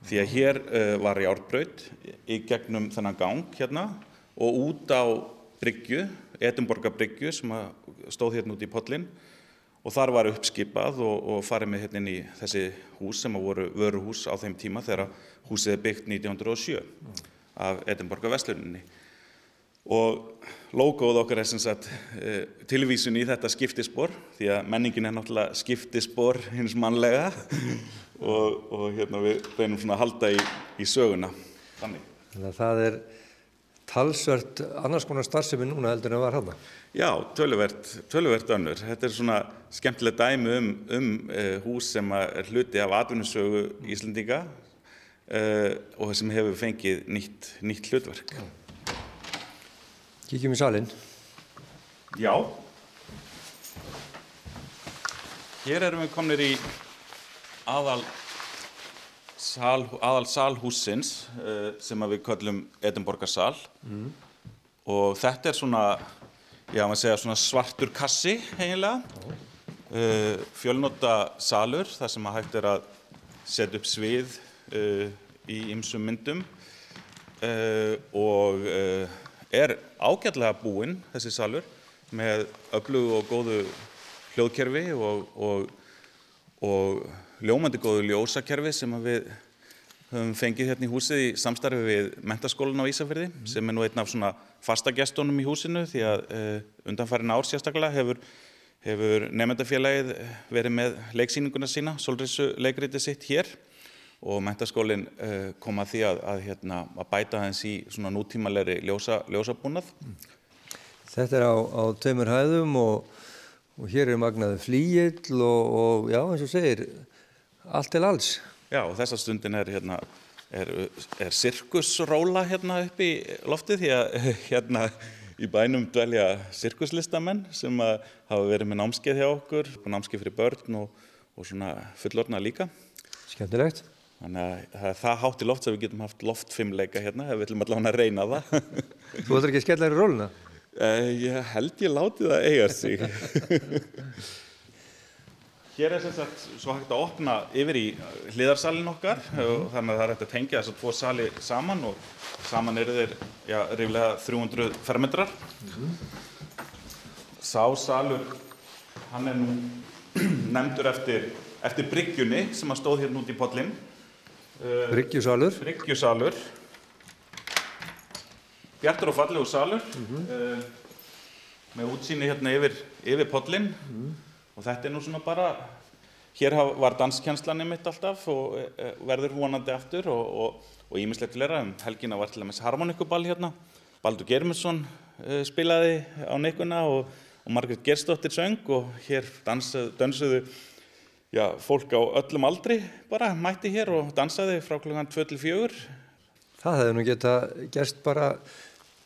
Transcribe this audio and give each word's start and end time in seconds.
því 0.07 0.20
að 0.22 0.33
hér 0.35 0.61
uh, 0.64 0.95
var 1.03 1.20
járnbraut 1.22 1.85
í 2.26 2.41
gegnum 2.49 2.89
þennan 2.93 3.18
gang 3.18 3.59
hérna 3.59 3.89
og 4.41 4.62
út 4.70 4.95
á 4.95 5.05
Bryggju, 5.61 6.07
Edinborga 6.41 6.89
Bryggju 6.89 7.33
sem 7.37 7.51
stóð 8.09 8.39
hérna 8.39 8.55
út 8.55 8.62
í 8.64 8.70
pollin 8.70 9.05
og 9.85 9.93
þar 9.93 10.12
var 10.16 10.28
uppskipað 10.31 11.03
og, 11.05 11.26
og 11.35 11.45
farið 11.45 11.72
með 11.72 11.85
hérna 11.85 12.01
inn 12.01 12.09
í 12.12 12.18
þessi 12.39 12.64
hús 12.99 13.20
sem 13.24 13.37
voru 13.37 13.68
vöruhús 13.76 14.26
á 14.28 14.35
þeim 14.41 14.57
tíma 14.61 14.83
þegar 14.85 15.12
húsið 15.51 15.74
er 15.74 15.85
byggt 15.85 16.09
1907 16.09 16.81
af 17.61 17.85
Edinborga 17.89 18.33
Vestluninni 18.33 18.81
og 19.85 20.33
logoð 20.77 21.23
okkar 21.25 21.43
er 21.43 21.49
sem 21.49 21.61
sagt 21.62 21.89
eh, 22.21 22.45
tilvísun 22.71 23.18
í 23.18 23.25
þetta 23.29 23.51
skiptispor 23.51 24.12
því 24.39 24.51
að 24.55 24.68
menningin 24.71 25.09
er 25.09 25.16
náttúrulega 25.16 25.57
skiptispor 25.59 26.39
hins 26.55 26.77
mannlega 26.79 27.31
og, 28.33 28.61
og 28.71 28.85
hérna 28.99 29.23
við 29.25 29.41
reynum 29.57 29.81
svona 29.81 29.97
að 29.97 30.05
halda 30.05 30.35
í, 30.37 30.45
í 30.79 30.87
söguna 30.89 31.33
þannig. 31.81 32.07
Þannig 32.31 32.53
að 32.53 32.61
það 32.61 32.85
er 32.85 33.01
talsvert 33.91 34.62
annars 34.85 35.07
konar 35.09 35.27
starfsemi 35.27 35.66
núna 35.66 35.95
heldur 35.95 36.12
en 36.12 36.21
það 36.21 36.25
var 36.27 36.39
hann? 36.39 36.53
Já, 36.95 37.09
töluvert, 37.39 38.51
önnur. 38.55 38.79
Þetta 38.79 39.07
er 39.07 39.14
svona 39.14 39.41
skemmtileg 39.75 40.18
dæmi 40.18 40.57
um, 40.57 40.71
um 40.95 41.11
uh, 41.31 41.57
hús 41.66 41.91
sem 41.97 42.14
er 42.18 42.51
hluti 42.51 42.83
af 42.83 42.95
atvinnusögu 43.01 43.64
Íslandinga 43.91 44.45
uh, 44.47 45.75
og 45.99 46.14
sem 46.18 46.31
hefur 46.35 46.59
fengið 46.59 47.05
nýtt, 47.11 47.53
nýtt 47.66 47.91
hlutverk. 47.91 48.35
Já. 48.39 48.47
Kíkjum 50.31 50.53
í 50.55 50.57
salin. 50.61 50.85
Já. 52.14 52.31
Hér 55.64 55.89
erum 55.89 56.05
við 56.05 56.11
komnir 56.14 56.41
í 56.45 56.51
aðal, 57.66 57.97
sal, 59.35 59.89
aðal 59.99 60.28
salhúsins 60.31 61.09
uh, 61.35 61.72
sem 61.83 62.07
við 62.12 62.22
kallum 62.28 62.61
Edinborgarsal 62.78 63.57
mm. 63.83 64.05
og 64.95 65.18
þetta 65.18 65.51
er 65.51 65.59
svona, 65.59 65.81
já 66.78 66.85
segja 66.95 67.16
svona 67.24 67.35
svartur 67.35 67.91
kassi 67.91 68.37
eiginlega, 68.55 69.01
uh, 69.91 70.45
fjölnóta 70.61 71.16
salur 71.43 71.91
þar 71.91 72.12
sem 72.14 72.28
að 72.31 72.39
hægt 72.39 72.61
er 72.61 72.68
að 72.76 72.87
setja 73.57 73.83
upp 73.83 73.91
svið 73.97 74.39
uh, 74.78 75.11
í 75.51 75.59
ymsum 75.74 76.07
myndum 76.07 76.45
og 78.14 78.62
er 79.51 79.77
ágætlega 79.99 80.55
búinn 80.63 80.99
þessi 81.13 81.33
salur 81.35 81.67
með 82.15 82.47
öflugu 82.75 83.19
og 83.19 83.31
góðu 83.31 83.61
hljóðkerfi 84.35 84.85
og, 84.95 85.25
og, 85.37 85.71
og 86.63 87.45
ljómandi 87.45 87.81
góðu 87.83 88.05
ljósakerfi 88.09 88.73
sem 88.75 88.95
við 89.03 89.31
höfum 90.11 90.35
fengið 90.39 90.73
hérna 90.73 90.87
í 90.87 90.91
húsið 90.91 91.23
í 91.23 91.31
samstarfi 91.39 91.81
við 91.87 92.13
mentaskólan 92.27 92.83
á 92.83 92.91
Ísafjörði 92.91 93.29
mm. 93.31 93.49
sem 93.53 93.71
er 93.71 93.77
nú 93.77 93.85
einn 93.87 94.03
af 94.03 94.11
svona 94.11 94.33
fasta 94.63 94.93
gestónum 94.95 95.39
í 95.39 95.47
húsinu 95.47 95.85
því 95.91 96.05
að 96.07 96.23
uh, 96.35 96.55
undanfærin 96.91 97.35
ár 97.35 97.47
sérstaklega 97.47 97.95
hefur, 97.95 98.19
hefur 98.87 99.29
nefndafélagið 99.31 100.15
verið 100.51 100.77
með 100.79 100.99
leiksýninguna 101.15 101.71
sína, 101.71 101.95
Solrissu 102.03 102.51
leikriti 102.59 103.03
sitt 103.03 103.27
hér 103.31 103.51
og 104.21 104.43
mentaskólinn 104.45 105.07
uh, 105.16 105.51
kom 105.62 105.81
að 105.81 105.95
því 105.95 106.01
að, 106.11 106.21
að, 106.33 106.43
hérna, 106.45 106.81
að 106.93 107.09
bæta 107.12 107.41
hans 107.41 107.62
í 107.64 107.75
svona 107.89 108.12
nútímalegri 108.12 108.81
ljósa, 108.85 109.23
ljósabúnað. 109.33 109.89
Þetta 111.11 111.39
er 111.39 111.47
á, 111.49 111.57
á 111.57 111.83
tveimur 112.01 112.31
hæðum 112.31 112.77
og, 112.79 113.23
og 113.81 113.87
hér 113.91 114.12
er 114.12 114.21
magnaði 114.21 114.59
flíill 114.61 115.41
og, 115.41 115.71
og 115.81 116.11
já 116.12 116.21
eins 116.21 116.45
og 116.45 116.51
segir 116.53 116.85
allt 117.64 117.93
til 117.95 118.05
alls. 118.05 118.35
Já 118.71 118.85
og 118.85 118.93
þessa 118.99 119.18
stundin 119.18 119.57
er, 119.59 119.71
hérna, 119.73 119.97
er, 120.53 120.68
er 121.18 121.35
sirkusróla 121.35 122.45
hérna 122.51 122.83
upp 122.85 123.01
í 123.03 123.14
loftið 123.49 123.85
því 123.85 123.95
að 123.97 124.18
hérna 124.51 124.85
í 125.41 125.49
bænum 125.49 125.87
dvelja 125.89 126.35
sirkuslistamenn 126.53 127.47
sem 127.57 127.81
hafa 127.81 128.43
verið 128.45 128.68
með 128.68 128.83
námskeið 128.83 129.23
hjá 129.23 129.31
okkur, 129.31 129.73
námskeið 129.89 130.27
fyrir 130.27 130.37
börn 130.37 130.77
og, 130.83 131.09
og 131.41 131.49
svona 131.49 131.73
fullorna 131.97 132.43
líka. 132.43 132.68
Skemmtilegt. 133.33 133.81
Þannig 134.21 134.75
að 134.77 134.99
það 135.01 135.21
hátt 135.23 135.43
í 135.43 135.47
loft 135.49 135.64
sem 135.64 135.75
við 135.75 135.85
getum 135.87 136.03
haft 136.05 136.23
loftfimmleika 136.29 137.01
hérna 137.01 137.31
ef 137.31 137.39
við 137.41 137.47
ætlum 137.47 137.62
allavega 137.64 137.89
að 137.89 137.99
reyna 138.03 138.27
það. 138.29 138.43
Þú 139.25 139.39
ætlar 139.39 139.49
ekki 139.49 139.61
að 139.62 139.64
skella 139.64 139.87
þér 139.87 139.97
í 139.97 140.01
róluna? 140.01 140.27
Uh, 140.71 141.09
ég 141.16 141.49
held 141.55 141.77
ég 141.87 141.95
láti 141.95 142.29
það 142.29 142.45
eiga 142.51 142.66
sig. 142.75 143.01
Hér 145.81 145.95
er 145.97 146.03
sem 146.05 146.12
sagt 146.12 146.43
svo 146.61 146.75
hægt 146.77 146.93
að 146.93 147.03
opna 147.07 147.35
yfir 147.57 147.77
í 147.81 147.87
hliðarsalinn 148.35 148.93
okkar 148.93 149.18
mm 149.23 149.39
-hmm. 149.39 149.53
og 149.55 149.62
þannig 149.73 149.93
að 149.95 149.97
það 149.97 150.05
er 150.05 150.12
hægt 150.12 150.27
að 150.27 150.35
tengja 150.35 150.61
þessar 150.61 150.77
tvo 150.81 150.91
sali 150.93 151.27
saman 151.41 151.85
og 151.89 151.95
saman 152.51 152.79
eru 152.79 152.93
þeir 152.99 153.12
já, 153.49 153.61
ríflega 153.79 154.11
300 154.27 154.73
fermetrar. 154.85 155.31
Mm 155.64 155.73
-hmm. 155.73 155.91
Sá 157.41 157.64
salur, 157.77 158.21
hann 159.12 159.29
er 159.29 159.35
nú 159.35 159.49
nefndur 160.55 160.87
eftir, 160.87 161.33
eftir 161.62 161.85
bryggjunni 161.89 162.55
sem 162.55 162.71
að 162.71 162.81
stóð 162.83 163.01
hérna 163.01 163.18
út 163.25 163.31
í 163.31 163.39
podlinn. 163.39 163.73
Uh, 164.61 164.91
Bryggjusalur. 164.93 165.55
Bryggjusalur. 165.57 166.35
Bjartur 168.83 169.09
og 169.09 169.15
fallegu 169.17 169.45
salur 169.49 169.81
mm 169.81 170.07
-hmm. 170.07 170.25
uh, 170.29 170.59
með 171.77 171.93
útsýni 171.95 172.29
hérna 172.29 172.53
yfir, 172.53 172.77
yfir 173.05 173.31
podlinn 173.31 173.73
mm 173.91 174.15
og 174.57 174.65
þetta 174.65 174.89
er 174.89 174.93
nú 174.93 175.01
svona 175.01 175.25
bara, 175.25 175.57
hér 176.37 176.53
var 176.77 176.99
danskjænslanir 176.99 177.65
mitt 177.65 177.87
alltaf 177.87 178.29
og 178.29 178.59
uh, 178.59 179.07
verður 179.09 179.33
húanandi 179.33 179.73
aftur 179.73 180.09
og 180.09 180.61
ímislegt 180.93 181.33
flera, 181.33 181.63
um 181.63 181.75
helgina 181.85 182.17
var 182.17 182.29
til 182.29 182.43
dæmis 182.43 182.61
harmonikuball 182.61 183.25
hérna, 183.25 183.53
Baldur 184.03 184.27
Germundsson 184.27 184.87
spilaði 185.45 186.05
á 186.29 186.37
neikuna 186.37 186.83
og, 186.85 187.07
og 187.47 187.53
Margrit 187.53 187.83
Gerstóttir 187.83 188.31
söng 188.31 188.69
og 188.69 188.93
hér 189.09 189.25
dansuðu 189.99 190.45
já, 191.31 191.47
fólk 191.62 191.93
á 191.95 192.01
öllum 192.22 192.47
aldri 192.49 192.81
bara 193.11 193.33
mætti 193.35 193.70
hér 193.72 193.93
og 193.95 194.14
dansaði 194.16 194.59
frá 194.64 194.81
klukkan 194.83 195.09
2-4 195.11 195.70
Það 196.61 196.76
hefði 196.76 196.97
nú 196.97 197.05
geta 197.07 197.35
gerst 197.72 198.03
bara 198.05 198.35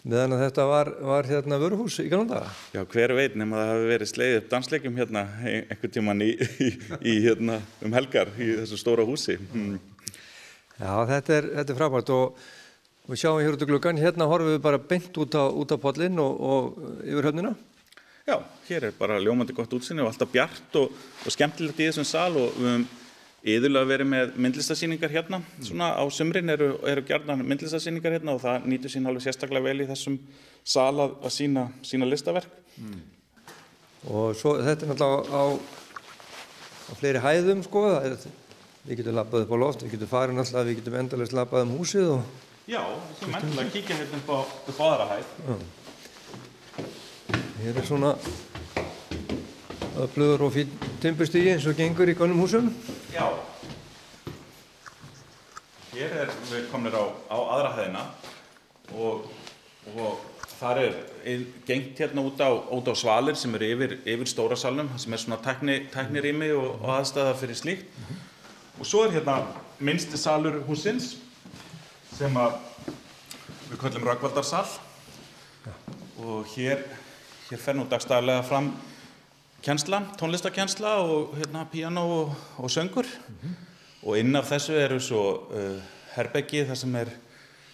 meðan 0.05 0.35
að 0.35 0.41
þetta 0.43 0.65
var, 0.69 0.89
var 1.07 1.29
hérna 1.29 1.59
vöruhús 1.63 2.01
í 2.03 2.09
ganum 2.11 2.27
daga. 2.29 2.51
Já, 2.75 2.83
hver 2.83 3.15
veit 3.17 3.37
nema 3.39 3.61
það 3.61 3.71
hafi 3.71 3.87
verið 3.93 4.11
sleið 4.11 4.39
upp 4.41 4.49
dansleikum 4.51 4.99
hérna 4.99 5.23
einhvern 5.47 5.95
tíman 5.95 6.25
í, 6.25 6.33
í, 6.67 6.73
í 6.99 7.15
hérna 7.25 7.61
um 7.85 7.95
helgar 7.95 8.33
í 8.37 8.51
þessu 8.59 8.81
stóra 8.81 9.07
húsi. 9.07 9.39
Mm. 9.55 9.79
Já, 10.81 10.91
þetta 11.13 11.37
er, 11.39 11.49
þetta 11.61 11.73
er 11.73 11.79
frábært 11.79 12.13
og 12.17 12.43
við 13.07 13.23
sjáum 13.23 13.41
hér 13.45 13.55
út 13.55 13.63
á 13.63 13.71
gluggan, 13.71 14.03
hérna 14.03 14.29
horfum 14.29 14.57
við 14.57 14.61
bara 14.67 14.83
beint 14.91 15.23
út 15.23 15.39
á, 15.39 15.45
á 15.47 15.77
podlinn 15.87 16.19
og, 16.25 16.43
og 16.43 17.07
yfir 17.07 17.31
höfnina. 17.31 17.55
Já, 18.25 18.39
hér 18.69 18.87
er 18.89 18.95
bara 18.97 19.19
ljómandi 19.21 19.53
gott 19.53 19.73
útsinni 19.77 20.01
og 20.01 20.09
alltaf 20.09 20.31
bjart 20.33 20.77
og, 20.81 20.93
og 20.97 21.33
skemmtilegt 21.35 21.81
í 21.83 21.89
þessum 21.91 22.07
sal 22.09 22.31
og 22.41 22.55
við 22.57 22.71
höfum 22.71 22.87
yðurlega 23.45 23.89
verið 23.91 24.09
með 24.09 24.39
myndlistasýningar 24.41 25.13
hérna. 25.13 25.43
Svona 25.61 25.91
á 25.93 26.05
sumrin 26.09 26.49
eru, 26.55 26.71
eru 26.89 27.05
gerðan 27.05 27.45
myndlistasýningar 27.45 28.17
hérna 28.17 28.33
og 28.33 28.41
það 28.41 28.65
nýtur 28.73 28.95
sín 28.95 29.11
alveg 29.11 29.27
sérstaklega 29.27 29.67
vel 29.67 29.85
í 29.85 29.89
þessum 29.91 30.17
sal 30.65 30.95
að, 31.05 31.19
að 31.21 31.37
sína, 31.37 31.67
sína 31.85 32.09
listaverk. 32.09 32.57
Mm. 32.81 33.05
Og 34.09 34.33
svo 34.41 34.57
þetta 34.63 34.89
er 34.89 34.95
náttúrulega 34.95 35.45
á, 35.45 35.45
á 36.89 36.93
fleiri 36.97 37.25
hæðum 37.29 37.63
sko. 37.69 37.87
Er, 38.01 38.17
við 38.89 39.03
getum 39.03 39.21
lappað 39.21 39.45
upp 39.45 39.53
á 39.53 39.59
loft, 39.67 39.85
við 39.85 39.99
getum 39.99 40.15
farið 40.17 40.41
náttúrulega, 40.41 40.71
við 40.71 40.81
getum 40.81 41.01
endalist 41.05 41.37
lappað 41.37 41.69
um 41.69 41.77
húsið. 41.77 42.17
Og... 42.17 42.45
Já, 42.73 42.81
við 42.89 43.17
getum 43.21 43.41
endilega 43.43 43.69
að 43.69 43.73
kíkja 43.77 44.01
hérna 44.01 44.25
upp 44.25 44.33
á, 44.33 44.39
upp 44.73 44.81
á 44.81 44.85
aðra 44.95 45.13
hæð. 45.13 45.35
Já. 45.45 45.84
Hér 47.65 47.79
er 47.81 47.87
svona 47.89 48.11
öflugur 49.97 50.43
og 50.45 50.53
fín 50.53 50.69
timpustígi 51.01 51.49
eins 51.49 51.65
og 51.65 51.79
gengur 51.79 52.11
í 52.13 52.15
konum 52.15 52.43
húsum. 52.43 52.67
Já. 53.09 53.25
Hér 55.95 56.13
er 56.27 56.33
við 56.51 56.67
kominir 56.69 56.93
á, 56.93 57.05
á 57.33 57.39
aðra 57.55 57.71
hæðina 57.79 58.03
og, 58.93 59.31
og 59.95 60.19
þar 60.59 60.81
er 60.83 60.99
gengt 61.65 62.03
hérna 62.03 62.27
út 62.29 62.43
á, 62.45 62.53
út 62.53 62.91
á 62.93 62.95
svalir 63.01 63.39
sem 63.41 63.57
eru 63.57 63.71
yfir, 63.73 63.95
yfir 64.05 64.29
stóra 64.29 64.59
salnum 64.61 64.91
sem 65.01 65.17
er 65.17 65.23
svona 65.23 65.39
tækni, 65.41 65.79
tæknirými 65.95 66.51
og, 66.53 66.83
og 66.83 66.91
aðstæða 66.99 67.33
fyrir 67.41 67.57
slíkt. 67.63 68.03
Og 68.77 68.85
svo 68.85 69.07
er 69.07 69.15
hérna 69.17 69.39
minnsti 69.81 70.21
salur 70.21 70.61
húsins 70.69 71.15
sem 72.13 72.37
að 72.37 72.61
við 73.71 73.81
kallum 73.87 74.05
Rökkvaldarsal 74.11 74.67
ja. 75.65 75.79
og 76.21 76.45
hér, 76.53 76.85
hér 77.55 77.63
fer 77.63 77.77
nú 77.79 77.85
dagstæðilega 77.87 78.43
fram 78.49 78.73
kjensla, 79.63 80.01
tónlistakjensla 80.19 80.95
og 81.07 81.37
hérna 81.39 81.61
piano 81.71 82.03
og, 82.11 82.33
og 82.59 82.71
söngur 82.71 83.07
mm 83.07 83.35
-hmm. 83.43 83.53
og 84.03 84.19
inn 84.19 84.37
af 84.37 84.51
þessu 84.51 84.73
eru 84.73 84.99
svo 85.01 85.47
uh, 85.51 85.81
herbeggi 86.17 86.65
þar 86.65 86.75
sem 86.75 86.97
er 86.97 87.09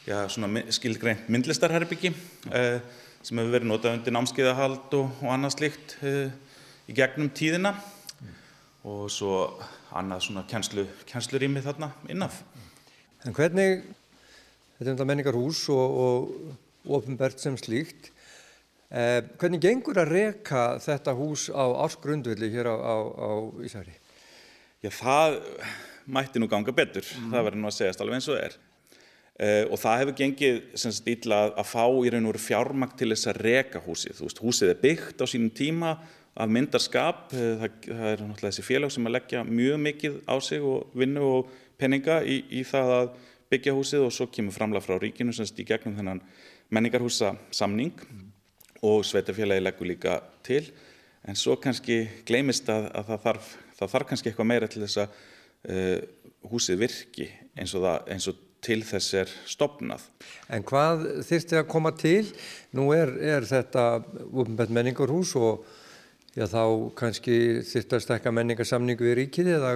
já, 0.07 0.29
skilgreint 0.71 1.29
myndlistarherbeggi 1.29 2.09
uh, 2.09 2.81
sem 3.23 3.39
hefur 3.39 3.51
verið 3.51 3.67
notað 3.67 3.93
undir 3.93 4.13
námskeiðahald 4.13 4.95
og, 4.95 5.11
og 5.23 5.33
annað 5.33 5.51
slikt 5.51 5.97
uh, 6.03 6.31
í 6.89 6.93
gegnum 6.93 7.31
tíðina 7.31 7.73
mm. 7.73 8.29
og 8.85 9.11
svo 9.11 9.63
annað 9.93 10.21
svona 10.21 10.43
kjenslu, 10.43 10.87
kjenslurými 11.07 11.63
þarna 11.63 11.91
innaf. 12.09 12.43
En 13.25 13.33
hvernig, 13.33 13.83
þetta 14.79 14.91
er 14.91 15.01
um 15.01 15.07
menningarhús 15.07 15.69
og, 15.69 15.99
og 16.85 16.97
ofinbert 16.97 17.41
sem 17.41 17.57
slíkt 17.57 18.13
Eh, 18.91 19.21
hvernig 19.39 19.61
gengur 19.63 20.01
að 20.03 20.09
reka 20.11 20.63
þetta 20.83 21.13
hús 21.15 21.45
á 21.55 21.63
ársgrundvilli 21.85 22.49
hér 22.51 22.73
á, 22.75 22.75
á, 22.75 22.97
á 23.07 23.31
Ísari? 23.63 23.93
Já, 24.83 24.91
það 24.91 25.37
mætti 26.11 26.41
nú 26.43 26.49
ganga 26.51 26.73
betur, 26.75 27.07
mm. 27.07 27.29
það 27.31 27.45
verður 27.47 27.63
nú 27.63 27.69
að 27.69 27.77
segjast 27.77 28.01
alveg 28.03 28.17
eins 28.19 28.27
og 28.27 28.35
það 28.35 28.47
er. 28.49 28.57
Eh, 29.41 29.63
og 29.71 29.79
það 29.79 30.01
hefur 30.01 30.17
gengið 30.19 30.59
stíla 30.83 31.39
að 31.55 31.69
fá 31.71 31.85
í 31.87 32.11
raun 32.11 32.27
og 32.27 32.35
veru 32.35 32.43
fjármakt 32.43 32.97
til 32.99 33.13
þess 33.13 33.31
að 33.31 33.39
reka 33.47 33.83
húsið. 33.85 34.17
Þú 34.19 34.27
veist, 34.27 34.43
húsið 34.43 34.73
er 34.73 34.81
byggt 34.83 35.23
á 35.23 35.27
sínum 35.31 35.53
tíma 35.55 35.93
af 36.35 36.51
myndarskap, 36.51 37.21
eh, 37.31 37.53
það, 37.61 37.79
það 37.93 38.09
er 38.09 38.25
náttúrulega 38.25 38.49
þessi 38.49 38.67
félag 38.67 38.95
sem 38.97 39.07
að 39.07 39.15
leggja 39.21 39.45
mjög 39.47 39.79
mikið 39.85 40.17
á 40.27 40.35
sig 40.43 40.67
og 40.67 40.99
vinnu 40.99 41.29
og 41.29 41.55
peninga 41.79 42.19
í, 42.27 42.41
í 42.59 42.65
það 42.67 42.97
að 42.97 43.15
byggja 43.55 43.77
húsið 43.79 44.09
og 44.09 44.13
svo 44.19 44.27
kemur 44.35 44.59
framlega 44.59 44.83
frá 44.83 44.99
ríkinu 44.99 45.37
sem 45.37 45.47
stí 45.47 45.63
gegnum 45.69 45.95
þennan 45.95 46.25
menningarhúsa 46.75 47.37
samning. 47.55 47.95
Mm 48.11 48.30
og 48.87 49.03
sveitafélagi 49.05 49.65
leggur 49.65 49.89
líka 49.91 50.21
til 50.47 50.65
en 51.29 51.37
svo 51.37 51.57
kannski 51.61 52.05
gleimist 52.29 52.69
að, 52.73 52.89
að 52.97 53.11
það, 53.11 53.25
þarf, 53.25 53.51
það 53.79 53.93
þarf 53.95 54.09
kannski 54.11 54.31
eitthvað 54.31 54.51
meira 54.53 54.69
til 54.71 54.85
þess 54.85 55.03
að 55.03 55.19
uh, 55.71 55.99
húsið 56.51 56.81
virki 56.81 57.27
eins 57.59 57.75
og, 57.77 57.85
það, 57.85 58.09
eins 58.15 58.31
og 58.31 58.47
til 58.65 58.81
þess 58.85 59.17
er 59.17 59.35
stopnað. 59.49 60.07
En 60.53 60.65
hvað 60.69 61.05
þyrsti 61.29 61.61
að 61.61 61.69
koma 61.73 61.93
til? 61.97 62.25
Nú 62.77 62.91
er, 62.97 63.13
er 63.37 63.47
þetta 63.49 63.85
umbett 64.31 64.73
menningarhús 64.73 65.35
og 65.41 65.65
já, 66.37 66.47
þá 66.49 66.63
kannski 66.97 67.37
þyrsti 67.69 67.99
að 67.99 68.05
stekka 68.07 68.33
menningarsamningu 68.37 69.11
í 69.11 69.17
ríkið 69.23 69.53
eða 69.59 69.75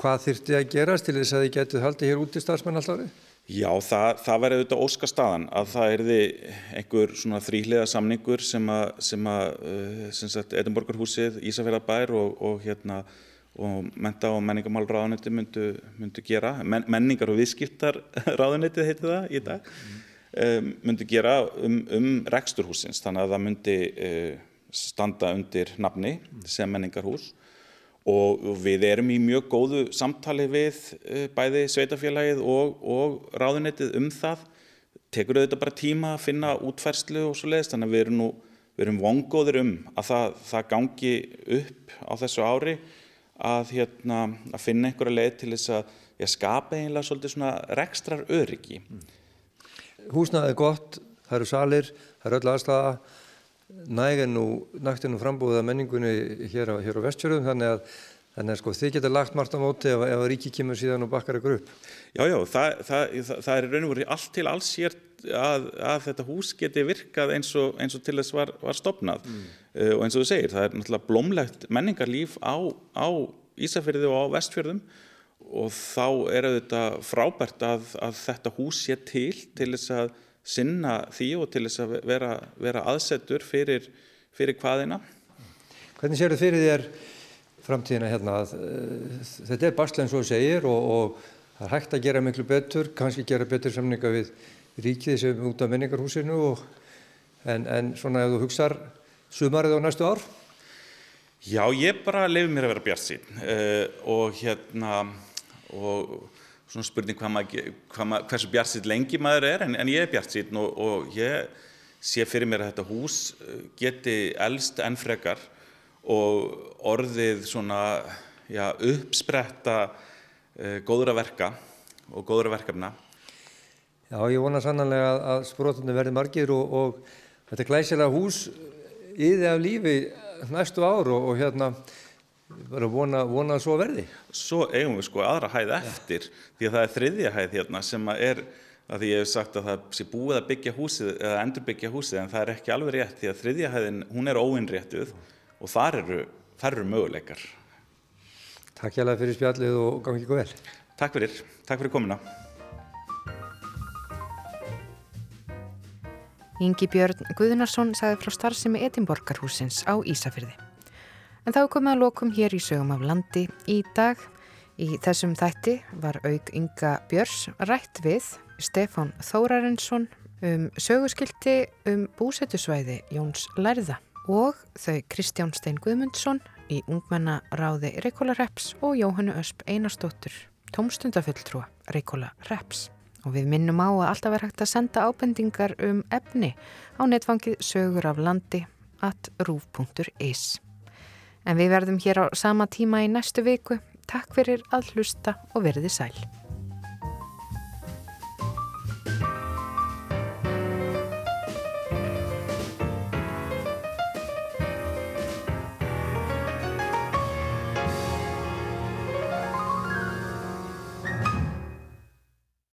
hvað 0.00 0.24
þyrsti 0.28 0.58
að 0.58 0.70
gerast 0.76 1.08
til 1.08 1.18
þess 1.18 1.36
að 1.36 1.46
þið 1.46 1.54
getur 1.58 1.86
haldið 1.86 2.12
hér 2.12 2.24
út 2.24 2.36
í 2.36 2.44
starfsmenn 2.44 2.80
alltaf? 2.80 3.04
Já, 3.52 3.68
það, 3.84 4.20
það 4.22 4.38
verði 4.44 4.58
auðvitað 4.58 4.82
óska 4.86 5.08
staðan 5.10 5.44
að 5.52 5.66
það 5.72 5.94
erði 5.96 6.20
einhver 6.78 7.10
svona 7.18 7.40
þrýhliða 7.42 7.88
samningur 7.90 8.44
sem 8.46 8.70
að, 8.72 8.84
sem 9.04 9.28
að, 9.28 9.48
uh, 9.72 10.06
sem 10.16 10.30
sagt, 10.32 10.54
Edinborgarhúsið, 10.56 11.36
Ísafjörðabær 11.50 12.14
og, 12.16 12.38
og 12.48 12.62
hérna 12.64 13.02
og 13.60 13.90
menta 14.00 14.30
og 14.32 14.40
menningamálráðanetti 14.46 15.32
myndu, 15.34 15.66
myndu 16.00 16.24
gera, 16.24 16.54
Men, 16.64 16.86
menningar 16.88 17.28
og 17.28 17.36
viðskiptarráðanetti 17.42 18.86
heitir 18.86 19.10
það 19.10 19.28
í 19.28 19.42
dag, 19.44 19.68
mm. 19.68 20.00
um, 20.46 20.72
myndu 20.88 21.08
gera 21.10 21.34
um, 21.60 21.76
um 21.92 22.08
reksturhúsins 22.32 23.02
þannig 23.04 23.26
að 23.26 23.34
það 23.34 23.44
myndi 23.48 23.76
uh, 23.92 24.32
standa 24.72 25.34
undir 25.36 25.74
nafni 25.76 26.14
sem 26.48 26.70
menningarhús 26.72 27.34
og 28.08 28.46
við 28.64 28.86
erum 28.88 29.10
í 29.14 29.18
mjög 29.22 29.50
góðu 29.52 29.82
samtali 29.94 30.48
við 30.50 30.78
uh, 31.02 31.26
bæði 31.36 31.66
sveitafélagið 31.70 32.40
og, 32.42 32.80
og 32.82 33.36
ráðunettið 33.38 33.94
um 34.00 34.08
það 34.14 34.48
tekur 35.12 35.38
auðvitað 35.38 35.60
bara 35.60 35.76
tíma 35.76 36.14
að 36.16 36.24
finna 36.24 36.56
útferðslu 36.64 37.28
og 37.28 37.36
svo 37.38 37.52
leiðist 37.52 37.74
þannig 37.74 37.90
að 37.90 37.94
við 37.94 38.04
erum 38.06 38.18
nú 38.18 38.30
við 38.72 38.86
erum 38.86 39.00
vongóðir 39.02 39.58
um 39.60 39.72
að 39.92 40.06
það, 40.08 40.36
það 40.48 40.68
gangi 40.70 41.14
upp 41.58 41.96
á 42.08 42.12
þessu 42.22 42.44
ári 42.46 42.76
að, 43.36 43.72
hérna, 43.76 44.20
að 44.52 44.62
finna 44.64 44.88
einhverja 44.88 45.18
leið 45.18 45.34
til 45.40 45.50
þess 45.52 45.72
að 45.76 45.98
ég 46.22 46.30
skapa 46.32 46.78
einlega 46.78 47.06
svolítið 47.06 47.34
svona 47.34 47.52
rekstrar 47.78 48.22
öryggi. 48.32 48.80
Húsnaðið 50.12 50.54
er 50.54 50.58
gott, 50.58 50.98
það 51.26 51.38
eru 51.38 51.48
salir, 51.50 51.90
það 52.22 52.30
eru 52.30 52.40
öll 52.40 52.52
aðstæða, 53.72 53.98
nægir 53.98 54.32
nú, 54.32 54.46
nægt 54.78 55.04
er 55.06 55.12
nú 55.12 55.20
frambúðað 55.20 55.68
menningunni 55.68 56.48
hér 56.52 56.74
á, 56.74 56.76
hér 56.84 57.00
á 57.00 57.06
vestjörðum 57.08 57.48
þannig 57.50 57.76
að 57.76 57.86
Þannig 58.32 58.54
að 58.54 58.60
sko 58.62 58.72
þið 58.72 58.92
geta 58.94 59.08
lagt 59.12 59.34
margt 59.36 59.52
á 59.52 59.60
móti 59.60 59.90
ef, 59.92 60.02
ef 60.08 60.22
ríki 60.30 60.50
kemur 60.56 60.78
síðan 60.80 61.04
og 61.04 61.10
bakkar 61.12 61.36
ykkur 61.36 61.58
upp. 61.58 61.66
Já, 62.16 62.22
já, 62.24 62.36
það, 62.48 62.78
það, 62.88 63.02
það, 63.28 63.42
það 63.44 63.58
er 63.58 63.66
raun 63.68 63.84
og 63.84 63.92
verið 63.92 64.12
allt 64.14 64.30
til 64.32 64.44
alls 64.48 64.70
hér 64.80 64.96
að, 65.36 65.66
að 65.90 66.00
þetta 66.06 66.26
hús 66.30 66.52
geti 66.56 66.84
virkað 66.88 67.34
eins 67.36 67.52
og, 67.60 67.76
eins 67.82 67.96
og 67.98 68.04
til 68.06 68.16
þess 68.18 68.34
var, 68.38 68.54
var 68.62 68.78
stopnað 68.78 69.28
mm. 69.28 69.44
uh, 69.76 69.92
og 69.98 70.04
eins 70.06 70.16
og 70.16 70.24
þú 70.24 70.30
segir, 70.32 70.54
það 70.54 70.64
er 70.64 70.76
náttúrulega 70.78 71.08
blómlegt 71.10 71.68
menningarlíf 71.68 72.38
á, 72.40 72.56
á 72.96 73.08
Ísafjörði 73.62 74.08
og 74.08 74.16
á 74.16 74.32
Vestfjörðum 74.38 74.80
og 75.52 75.72
þá 75.76 76.06
er 76.32 76.48
þetta 76.56 76.82
frábært 77.04 77.64
að, 77.68 77.84
að 78.00 78.16
þetta 78.22 78.56
hús 78.56 78.80
sé 78.86 78.96
til 78.96 79.34
til 79.52 79.74
þess 79.74 79.92
að 79.92 80.16
sinna 80.42 80.98
því 81.14 81.28
og 81.38 81.50
til 81.52 81.64
þess 81.66 81.82
að 81.84 81.96
vera, 82.08 82.32
vera 82.60 82.84
aðsettur 82.90 83.44
fyrir, 83.46 83.86
fyrir 84.34 84.58
hvaðina. 84.60 84.98
Hvernig 86.00 86.18
séu 86.18 86.32
þið 86.32 86.42
fyrir 86.42 86.64
þér 86.66 86.86
framtíðina 87.62 88.10
hérna 88.10 88.40
uh, 88.42 89.22
þetta 89.22 89.68
er 89.68 89.76
og 89.78 90.10
þú 90.10 90.24
segir 90.26 90.66
og, 90.66 90.90
og 90.96 91.30
það 91.58 91.66
er 91.68 91.74
hægt 91.76 91.94
að 91.94 92.04
gera 92.08 92.24
miklu 92.24 92.46
betur, 92.48 92.90
kannski 92.98 93.26
gera 93.28 93.46
betur 93.46 93.74
samninga 93.74 94.10
við 94.10 94.32
ríkið 94.82 95.18
sem 95.20 95.42
út 95.46 95.62
af 95.62 95.70
menningarhúsinu 95.70 96.38
og, 96.50 96.62
en, 97.46 97.66
en 97.66 97.92
svona 97.98 98.24
ef 98.26 98.34
þú 98.34 98.42
hugsar 98.46 98.76
sumarið 99.32 99.78
á 99.78 99.80
næstu 99.84 100.08
ár? 100.08 100.22
Já, 101.42 101.64
ég 101.74 102.02
bara 102.04 102.28
lefi 102.30 102.50
mér 102.50 102.68
að 102.68 102.74
vera 102.74 102.86
bjart 102.88 103.02
sín 103.02 103.22
uh, 103.38 103.46
eh, 103.46 103.86
og 104.10 104.34
hérna 104.42 105.04
og 105.72 106.41
svona 106.72 106.88
spurning 106.88 107.18
hvað 107.18 107.34
maður, 107.34 107.72
hvað 107.92 108.08
maður, 108.08 108.28
hversu 108.30 108.50
bjart 108.52 108.70
sín 108.70 108.88
lengi 108.88 109.20
maður 109.20 109.48
er 109.50 109.66
en, 109.66 109.76
en 109.76 109.92
ég 109.92 110.06
er 110.06 110.12
bjart 110.12 110.32
sín 110.32 110.56
og, 110.56 110.70
og 110.80 111.16
ég 111.16 111.50
sé 112.02 112.24
fyrir 112.26 112.48
mér 112.48 112.64
að 112.64 112.72
þetta 112.72 112.86
hús 112.88 113.18
geti 113.78 114.16
elst 114.40 114.80
enn 114.82 114.96
frekar 114.96 115.40
og 116.02 116.80
orðið 116.88 117.44
svona 117.46 117.82
já, 118.50 118.72
uppspretta 118.72 119.76
uh, 119.92 120.78
góðra 120.88 121.14
verka 121.14 121.52
og 122.12 122.24
góðra 122.26 122.56
verkefna. 122.56 122.90
Já, 124.10 124.18
ég 124.28 124.42
vona 124.42 124.60
sannanlega 124.60 125.12
að, 125.36 125.44
sprótunni 125.48 125.94
verði 125.96 126.12
margir 126.16 126.50
og, 126.52 126.72
og 126.72 127.52
þetta 127.52 127.68
glæsilega 127.68 128.12
hús 128.12 128.46
yði 129.12 129.46
af 129.48 129.60
lífi 129.62 129.96
næstu 130.52 130.84
ár 130.84 131.12
og, 131.12 131.30
og 131.30 131.38
hérna 131.38 131.70
bara 132.70 132.88
vona, 132.90 133.22
vona 133.28 133.56
að 133.58 133.64
svo 133.64 133.76
verði. 133.80 134.04
Svo 134.34 134.66
eigum 134.72 134.98
við 134.98 135.06
sko 135.08 135.24
aðra 135.26 135.50
hæð 135.52 135.72
eftir 135.78 136.26
ja. 136.26 136.42
því 136.58 136.68
að 136.68 136.76
það 136.76 136.84
er 136.84 136.92
þriðja 136.96 137.32
hæð 137.36 137.56
hérna 137.56 137.82
sem 137.86 138.12
er 138.14 138.44
að 138.92 139.02
því 139.02 139.10
ég 139.12 139.22
hef 139.22 139.30
sagt 139.30 139.56
að 139.56 139.68
það 139.68 139.88
sé 139.96 140.06
búið 140.12 140.38
að 140.38 140.46
byggja 140.50 140.74
húsið 140.76 141.10
eða 141.14 141.40
endur 141.44 141.66
byggja 141.68 141.90
húsið 141.92 142.20
en 142.22 142.30
það 142.32 142.44
er 142.44 142.52
ekki 142.56 142.74
alveg 142.74 142.94
rétt 142.96 143.18
því 143.20 143.30
að 143.30 143.42
þriðja 143.42 143.72
hæðin 143.72 144.04
hún 144.12 144.32
er 144.32 144.40
óinréttuð 144.42 145.12
og 145.62 145.72
þar 145.72 145.98
eru, 146.02 146.20
þar 146.60 146.78
eru 146.78 146.86
möguleikar. 146.92 147.42
Takk 148.78 148.96
hjá 148.96 149.04
það 149.04 149.20
fyrir 149.22 149.38
spjallið 149.38 149.76
og 149.78 150.00
gangi 150.06 150.24
ykkur 150.26 150.42
vel. 150.42 150.48
Takk 150.98 151.16
fyrir, 151.18 151.38
takk 151.68 151.84
fyrir 151.84 151.94
komina. 151.94 152.18
Ingi 156.62 156.86
Björn 156.90 157.24
Guðunarsson 157.38 157.94
sagði 157.98 158.20
frá 158.22 158.36
starfsemi 158.36 158.84
Edimborgarhúsins 158.86 159.82
á 159.82 159.98
Ísafyrði. 159.98 160.71
En 161.42 161.54
þá 161.54 161.66
komum 161.66 161.90
við 161.90 161.96
að 161.96 162.02
lokum 162.04 162.30
hér 162.36 162.54
í 162.54 162.60
sögum 162.62 162.92
af 162.94 163.02
landi 163.02 163.48
í 163.70 163.80
dag. 163.96 164.20
Í 164.78 164.94
þessum 165.02 165.34
þætti 165.38 165.74
var 166.02 166.20
auk 166.22 166.50
Inga 166.54 166.92
Björns 167.10 167.48
rætt 167.68 168.00
við 168.04 168.28
Stefán 168.62 169.10
Þórarinsson 169.22 170.06
um 170.46 170.68
sögurskildi 170.78 171.56
um 171.90 172.06
búsettusvæði 172.18 173.00
Jóns 173.14 173.48
Lærða 173.58 173.98
og 174.30 174.56
þau 174.78 175.02
Kristján 175.10 175.52
Stein 175.56 175.82
Guðmundsson 175.82 176.40
í 176.70 176.80
ungmennaráði 176.86 177.96
Reykjóla 178.06 178.38
Reps 178.38 178.72
og 178.80 178.96
Jóhannu 179.00 179.34
Ösp 179.38 179.66
Einarstóttur, 179.66 180.32
tómstundafulltrúa 180.74 181.66
Reykjóla 181.94 182.32
Reps. 182.50 182.88
Og 183.26 183.36
við 183.36 183.50
minnum 183.50 183.82
á 183.82 183.90
að 183.90 184.08
alltaf 184.08 184.36
er 184.38 184.46
hægt 184.48 184.64
að 184.64 184.72
senda 184.72 185.06
ábendingar 185.06 185.76
um 185.82 186.02
efni 186.10 186.54
á 186.98 187.02
netfangið 187.06 187.58
sögur 187.62 188.10
af 188.10 188.18
landi 188.18 188.64
at 189.02 189.30
rúf.is. 189.46 190.58
En 191.46 191.58
við 191.58 191.72
verðum 191.74 191.98
hér 192.02 192.22
á 192.22 192.26
sama 192.38 192.68
tíma 192.70 193.02
í 193.06 193.10
næstu 193.10 193.42
viku. 193.46 193.80
Takk 194.10 194.34
fyrir 194.36 194.62
að 194.74 194.92
hlusta 194.92 195.38
og 195.54 195.66
verði 195.66 195.90
sæl. 195.90 196.41